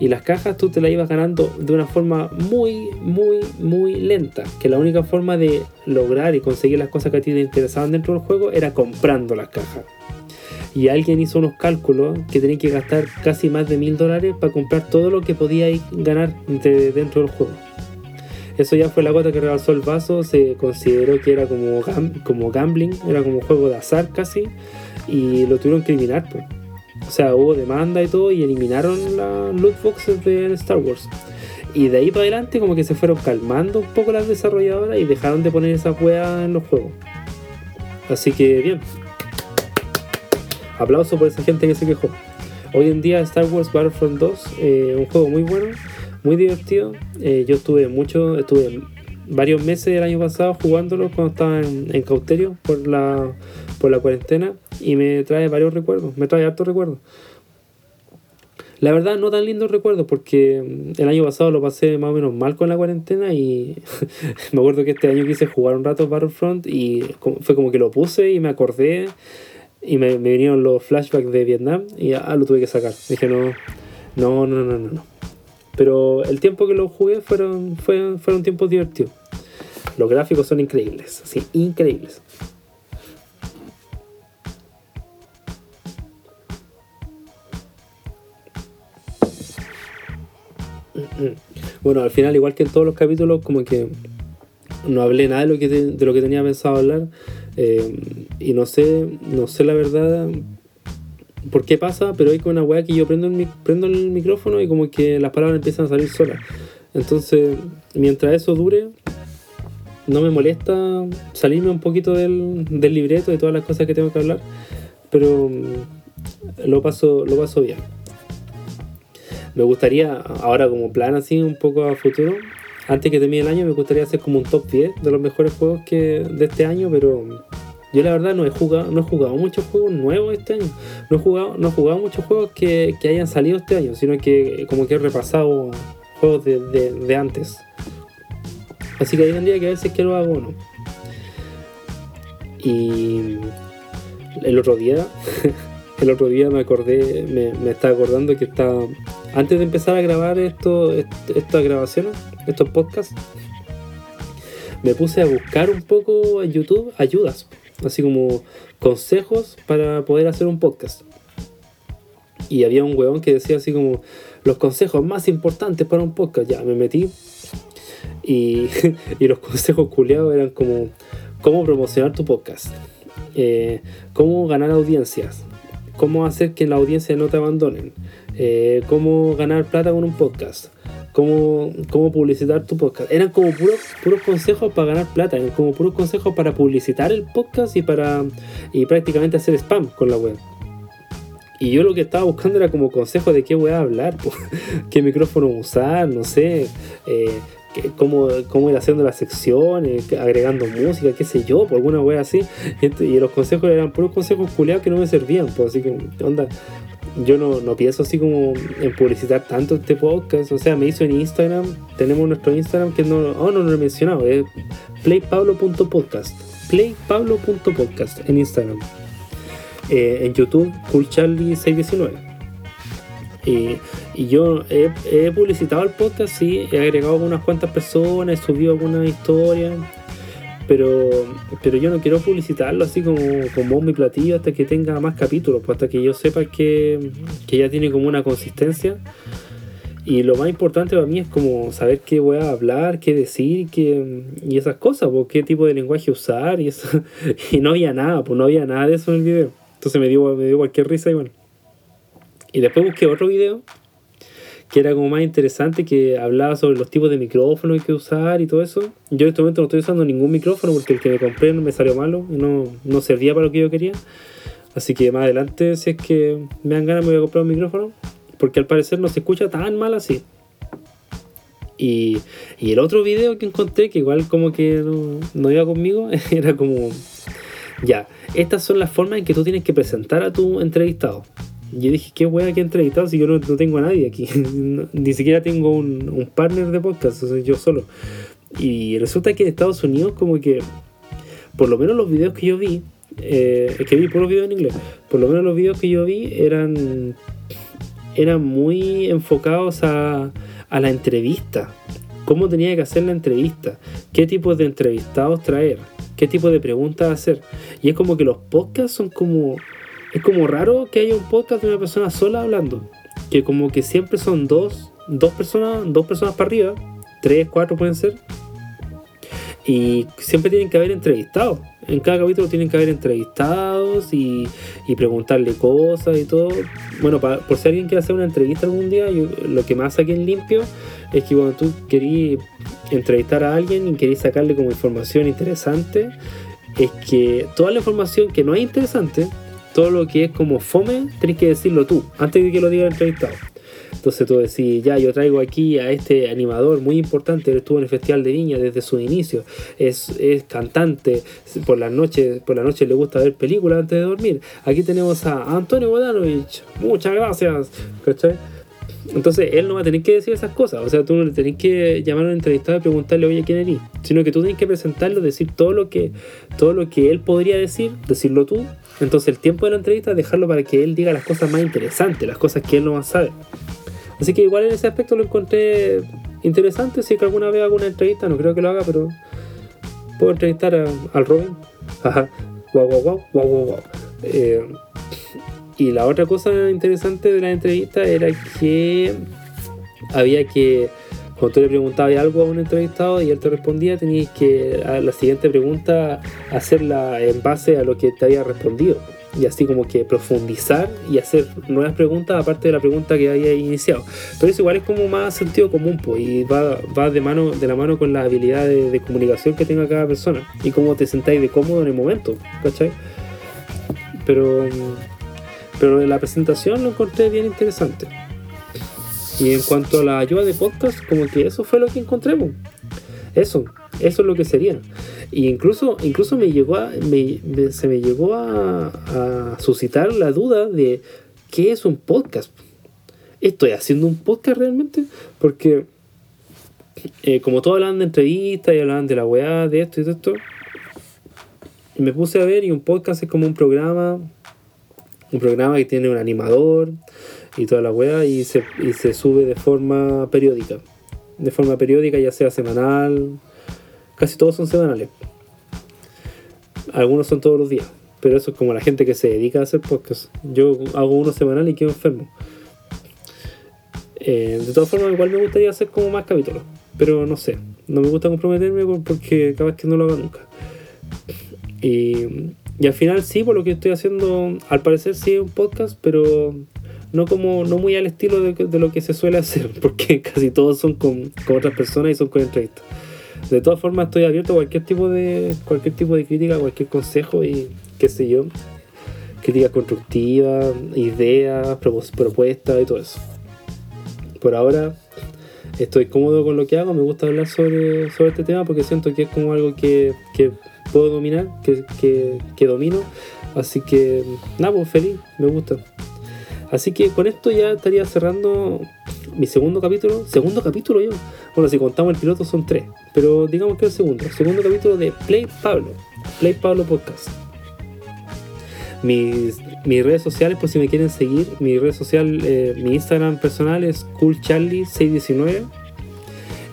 [0.00, 4.42] Y las cajas tú te las ibas ganando de una forma muy, muy, muy lenta.
[4.60, 7.92] Que la única forma de lograr y conseguir las cosas que a ti te interesaban
[7.92, 9.84] dentro del juego era comprando las cajas
[10.74, 14.52] y alguien hizo unos cálculos que tenían que gastar casi más de mil dólares para
[14.52, 17.52] comprar todo lo que podía ganar dentro del juego.
[18.58, 21.80] Eso ya fue la gota que rebasó el vaso, se consideró que era como,
[22.22, 24.44] como gambling, era como juego de azar casi,
[25.06, 26.28] y lo tuvieron que eliminar.
[26.30, 26.44] Pues.
[27.06, 31.08] O sea, hubo demanda y todo, y eliminaron las loot boxes de Star Wars.
[31.74, 35.04] Y de ahí para adelante como que se fueron calmando un poco las desarrolladoras y
[35.04, 36.92] dejaron de poner esa weas en los juegos.
[38.08, 38.80] Así que bien,
[40.78, 42.08] aplauso por esa gente que se quejó.
[42.74, 45.76] Hoy en día Star Wars Battlefront 2, eh, un juego muy bueno,
[46.22, 46.92] muy divertido.
[47.20, 48.80] Eh, yo estuve mucho, estuve
[49.26, 53.32] varios meses el año pasado jugándolo cuando estaba en, Cauterio por la,
[53.84, 57.00] por la cuarentena y me trae varios recuerdos, me trae hartos recuerdos.
[58.80, 62.32] La verdad, no tan lindos recuerdos porque el año pasado lo pasé más o menos
[62.32, 63.76] mal con la cuarentena y
[64.52, 67.04] me acuerdo que este año quise jugar un rato Battlefront y
[67.42, 69.10] fue como que lo puse y me acordé
[69.82, 72.94] y me, vinieron los flashbacks de Vietnam y ah, lo tuve que sacar.
[73.06, 73.52] Dije, no,
[74.16, 75.04] no, no, no, no, no.
[75.76, 79.12] Pero el tiempo que lo jugué fueron, fueron, fueron tiempos divertidos.
[79.98, 82.22] Los gráficos son increíbles, sí, increíbles.
[91.82, 93.88] Bueno, al final, igual que en todos los capítulos, como que
[94.86, 97.08] no hablé nada de lo que, de lo que tenía pensado hablar.
[97.56, 100.28] Eh, y no sé, no sé la verdad
[101.50, 104.68] por qué pasa, pero hay como una weá que yo prendo el, el micrófono y
[104.68, 106.40] como que las palabras empiezan a salir solas.
[106.94, 107.56] Entonces,
[107.94, 108.88] mientras eso dure,
[110.06, 114.12] no me molesta salirme un poquito del, del libreto de todas las cosas que tengo
[114.12, 114.38] que hablar,
[115.10, 117.78] pero mm, lo paso, lo paso bien.
[119.54, 122.34] Me gustaría, ahora como plan así, un poco a futuro,
[122.88, 125.52] antes que termine el año, me gustaría hacer como un top 10 de los mejores
[125.54, 127.24] juegos que de este año, pero
[127.92, 130.68] Yo la verdad no he jugado, no he jugado muchos juegos nuevos este año.
[131.10, 134.66] No he jugado, no he jugado muchos juegos que, hayan salido este año, sino que
[134.68, 135.70] como que he repasado
[136.20, 137.58] juegos de antes.
[138.98, 140.54] Así que ahí tendría que ver si es que lo hago o no.
[142.58, 143.36] Y
[144.42, 145.06] el otro día,
[146.00, 148.86] el otro día me acordé, me, me estaba acordando que estaba,
[149.34, 152.14] antes de empezar a grabar esto, estas grabaciones,
[152.46, 153.14] estos podcasts,
[154.82, 157.48] me puse a buscar un poco en YouTube ayudas,
[157.84, 158.42] así como
[158.78, 161.02] consejos para poder hacer un podcast.
[162.48, 164.02] Y había un weón que decía así como
[164.44, 166.50] los consejos más importantes para un podcast.
[166.50, 167.10] Ya me metí
[168.22, 168.68] y,
[169.18, 170.90] y los consejos culiados eran como
[171.40, 172.68] cómo promocionar tu podcast,
[173.34, 173.82] eh,
[174.12, 175.44] cómo ganar audiencias,
[175.96, 177.92] cómo hacer que la audiencia no te abandonen,
[178.36, 180.66] eh, cómo ganar plata con un podcast,
[181.12, 183.10] cómo, cómo publicitar tu podcast.
[183.12, 187.76] Eran como puros, consejos para ganar plata, eran como puros consejos para publicitar el podcast
[187.76, 188.24] y para
[188.72, 190.36] y prácticamente hacer spam con la web.
[191.60, 194.16] Y yo lo que estaba buscando era como consejo de qué voy a hablar,
[194.90, 196.66] qué micrófono usar, no sé,
[197.06, 197.40] eh,
[197.96, 202.42] cómo, cómo ir haciendo las secciones, agregando música, qué sé yo, por alguna wea así.
[202.80, 206.48] Y los consejos eran puros consejos culiados que no me servían, pues así que, onda,
[207.24, 210.52] yo no, no, pienso así como en publicitar tanto este podcast.
[210.52, 211.64] O sea, me hizo en Instagram,
[211.96, 214.44] tenemos nuestro Instagram que no, oh, no, no lo he mencionado, es
[215.02, 216.34] playpablo.podcast.
[216.70, 218.78] Playpablo.podcast en Instagram.
[219.90, 222.10] Eh, en YouTube, CoolCharlie619.
[223.46, 223.78] Y,
[224.26, 229.06] yo he, he, publicitado el podcast, sí, he agregado unas cuantas personas, he subido algunas
[229.06, 229.74] historias,
[230.66, 231.10] pero,
[231.62, 233.20] pero yo no quiero publicitarlo así como,
[233.54, 237.10] como mi platillo hasta que tenga más capítulos, pues hasta que yo sepa que,
[237.46, 238.98] que ya tiene como una consistencia.
[240.06, 243.68] Y lo más importante para mí es como saber qué voy a hablar, qué decir
[243.70, 247.02] qué, y esas cosas, pues, qué tipo de lenguaje usar y eso.
[247.50, 249.50] Y no había nada, pues no había nada de eso en el video.
[249.74, 251.30] Entonces me dio, me dio cualquier risa y bueno.
[252.52, 253.62] Y después busqué otro video
[254.74, 258.48] que era como más interesante, que hablaba sobre los tipos de micrófonos que usar y
[258.48, 258.80] todo eso.
[259.08, 261.62] Yo en este momento no estoy usando ningún micrófono porque el que me compré no
[261.62, 263.92] me salió malo no, no servía para lo que yo quería.
[264.74, 267.50] Así que más adelante, si es que me dan ganas, me voy a comprar un
[267.50, 267.92] micrófono.
[268.36, 270.22] Porque al parecer no se escucha tan mal así.
[271.78, 272.18] Y,
[272.58, 276.56] y el otro video que encontré, que igual como que no, no iba conmigo, era
[276.56, 276.90] como...
[277.84, 281.22] Ya, estas son las formas en que tú tienes que presentar a tu entrevistado.
[281.78, 284.28] Yo dije, qué wea que he entrevistado si yo no, no tengo a nadie aquí.
[284.92, 287.84] ni siquiera tengo un, un partner de podcast, sea, yo solo.
[288.58, 290.60] Y resulta que en Estados Unidos como que,
[291.56, 292.82] por lo menos los videos que yo vi,
[293.20, 294.74] eh, es que vi puros videos en inglés,
[295.08, 297.16] por lo menos los videos que yo vi eran,
[298.16, 300.32] eran muy enfocados a,
[300.70, 301.74] a la entrevista.
[302.24, 303.78] Cómo tenía que hacer la entrevista,
[304.12, 305.78] qué tipos de entrevistados traer,
[306.16, 307.40] qué tipo de preguntas hacer.
[307.82, 309.56] Y es como que los podcasts son como
[310.14, 312.88] es como raro que haya un podcast de una persona sola hablando.
[313.30, 316.74] Que como que siempre son dos, dos personas, dos personas para arriba,
[317.20, 318.14] tres, cuatro pueden ser.
[319.66, 321.58] Y siempre tienen que haber entrevistados.
[321.88, 324.46] En cada capítulo tienen que haber entrevistados y,
[324.86, 326.50] y preguntarle cosas y todo.
[327.02, 330.14] Bueno, pa, por si alguien quiere hacer una entrevista algún día, lo que más saqué
[330.14, 330.62] en limpio
[331.12, 332.40] es que cuando tú querías
[332.92, 336.10] entrevistar a alguien y querías sacarle como información interesante,
[336.78, 339.28] es que toda la información que no es interesante,
[339.74, 342.86] todo lo que es como fome, tenés que decirlo tú, antes de que lo diga
[342.86, 343.34] el entrevistado.
[343.92, 347.84] Entonces tú decís, ya, yo traigo aquí a este animador muy importante, él estuvo en
[347.84, 349.44] el Festival de Viña desde su inicio,
[349.78, 351.22] es, es cantante,
[351.64, 354.40] por las noches por la noche le gusta ver películas antes de dormir.
[354.64, 357.70] Aquí tenemos a Antonio Bodanovich, muchas gracias,
[358.04, 358.36] ¿cachai?
[359.14, 361.32] Entonces él no va a tener que decir esas cosas, o sea, tú no le
[361.32, 363.78] tenés que llamar a un entrevistado y preguntarle, oye, ¿quién eres?
[364.02, 366.12] Sino que tú tienes que presentarlo, decir todo lo que,
[366.58, 368.66] todo lo que él podría decir, decirlo tú.
[369.00, 372.26] Entonces el tiempo de la entrevista dejarlo para que él diga las cosas más interesantes,
[372.26, 373.32] las cosas que él no más sabe.
[374.20, 376.02] Así que igual en ese aspecto lo encontré
[376.42, 379.08] interesante, si que alguna vez hago una entrevista, no creo que lo haga, pero
[380.18, 381.56] puedo entrevistar al Robin.
[382.02, 382.28] Ajá,
[382.72, 383.80] guau, guau, guau, guau, guau.
[384.22, 384.66] Eh,
[385.76, 388.28] y la otra cosa interesante de la entrevista era
[388.58, 389.14] que
[390.12, 390.88] había que,
[391.44, 394.98] cuando tú le preguntabas algo a un entrevistado y él te respondía, tenías que a
[395.00, 398.96] la siguiente pregunta hacerla en base a lo que te había respondido.
[399.38, 403.52] Y así como que profundizar y hacer nuevas preguntas aparte de la pregunta que había
[403.52, 404.06] iniciado.
[404.40, 407.66] Pero eso igual es como más sentido común, pues, y va, va de, mano, de
[407.66, 411.06] la mano con la habilidad de, de comunicación que tenga cada persona y cómo te
[411.06, 412.90] sentáis de cómodo en el momento, ¿cachai?
[414.24, 414.66] Pero
[415.78, 418.06] pero la presentación lo encontré bien interesante.
[419.40, 422.50] Y en cuanto a la ayuda de podcast, como que eso fue lo que encontremos.
[423.34, 423.64] Eso,
[423.98, 424.78] Eso es lo que sería.
[425.32, 431.02] Y incluso, incluso me llegó a, se me llegó a, suscitar la duda de
[431.50, 432.52] qué es un podcast.
[433.40, 435.04] ¿Estoy haciendo un podcast realmente?
[435.38, 435.86] Porque
[437.22, 440.12] eh, como todos hablan de entrevistas y hablan de la weá, de esto y de
[440.12, 440.32] esto,
[441.98, 444.20] me puse a ver y un podcast es como un programa,
[445.32, 446.90] un programa que tiene un animador
[447.56, 450.78] y toda la weá y se, y se sube de forma periódica.
[451.38, 453.38] De forma periódica, ya sea semanal,
[454.16, 455.08] casi todos son semanales.
[456.92, 457.90] Algunos son todos los días,
[458.20, 460.34] pero eso es como la gente que se dedica a hacer podcast.
[460.42, 462.28] Yo hago uno semanal y quedo enfermo.
[464.16, 466.62] Eh, de todas formas, igual me gustaría hacer como más capítulos,
[466.96, 470.40] pero no sé, no me gusta comprometerme porque capaz que no lo haga nunca.
[471.82, 475.50] Y, y, al final sí, por lo que estoy haciendo, al parecer sí es un
[475.50, 476.54] podcast, pero
[477.14, 480.78] no como no muy al estilo de, lo que se suele hacer, porque casi todos
[480.78, 482.84] son con, con otras personas y son con entrevistas.
[483.50, 487.44] De todas formas estoy abierto a cualquier tipo de cualquier tipo de crítica, cualquier consejo
[487.44, 488.46] y qué sé yo,
[489.42, 493.20] crítica constructiva, ideas, propuestas y todo eso.
[494.40, 494.96] Por ahora
[495.78, 499.14] estoy cómodo con lo que hago, me gusta hablar sobre, sobre este tema porque siento
[499.14, 500.50] que es como algo que, que
[500.92, 503.02] puedo dominar, que, que, que domino.
[503.54, 504.24] Así que,
[504.58, 505.76] nada, pues feliz, me gusta.
[506.74, 508.80] Así que con esto ya estaría cerrando
[509.36, 510.26] mi segundo capítulo.
[510.26, 511.10] Segundo capítulo yo.
[511.54, 512.82] Bueno, si contamos el piloto son tres.
[513.14, 514.24] Pero digamos que el segundo.
[514.36, 515.92] segundo capítulo de Play Pablo.
[516.40, 517.28] Play Pablo Podcast.
[519.04, 523.38] Mis, mis redes sociales, por si me quieren seguir, mi red social, eh, mi Instagram
[523.38, 525.66] personal es coolcharlie619.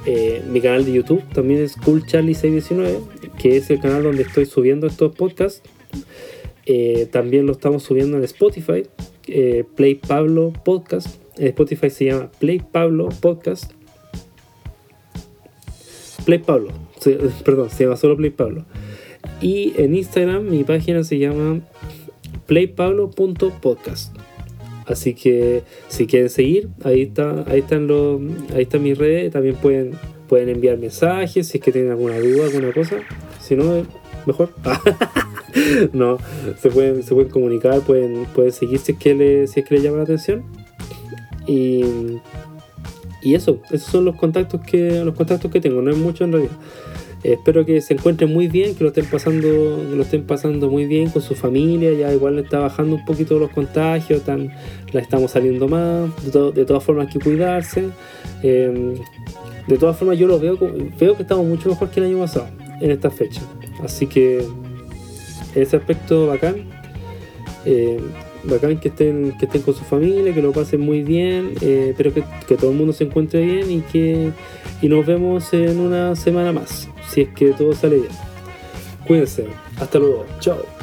[0.07, 3.01] Eh, mi canal de YouTube también es coolcharlie619,
[3.37, 5.61] que es el canal donde estoy subiendo estos podcasts.
[6.65, 8.83] Eh, también lo estamos subiendo en Spotify,
[9.31, 11.21] eh, Play Pablo Podcast.
[11.37, 13.71] En Spotify se llama Play Pablo Podcast.
[16.25, 16.71] Play Pablo,
[17.45, 18.65] perdón, se llama solo Play Pablo.
[19.41, 21.61] Y en Instagram mi página se llama
[22.45, 24.15] playpablo.podcast.
[24.85, 28.19] Así que si quieren seguir, ahí está, ahí están los,
[28.53, 29.31] ahí están mis redes.
[29.31, 29.91] También pueden,
[30.27, 32.97] pueden enviar mensajes si es que tienen alguna duda, alguna cosa.
[33.39, 33.85] Si no,
[34.25, 34.49] mejor.
[35.93, 36.17] no,
[36.59, 39.75] se pueden, se pueden comunicar, pueden, pueden seguir si es que le, si es que
[39.75, 40.43] le llama la atención.
[41.47, 41.83] Y,
[43.21, 46.31] y eso, esos son los contactos que los contactos que tengo, no es mucho en
[46.33, 46.53] realidad.
[47.23, 51.09] espero que se encuentren muy bien, que lo estén pasando, lo estén pasando muy bien
[51.09, 54.51] con su familia, ya igual está bajando un poquito los contagios, tan,
[54.91, 57.89] la estamos saliendo más, de, todas formas hay que cuidarse.
[58.43, 58.95] Em,
[59.67, 60.57] de todas formas yo lo veo,
[60.99, 62.47] veo que estamos mucho mejor que el año pasado
[62.81, 63.41] en esta fecha.
[63.83, 64.45] Así que
[65.55, 66.69] ese aspecto bacán.
[67.65, 67.99] Eh,
[68.43, 72.11] bacán que estén, que estén con su familia, que lo pasen muy bien, eh, espero
[72.11, 74.31] que, que, todo el mundo se encuentre bien y que
[74.81, 78.11] y nos vemos en una semana más, si es que todo sale bien.
[79.05, 79.45] Cuídense,
[79.79, 80.80] hasta luego, chao.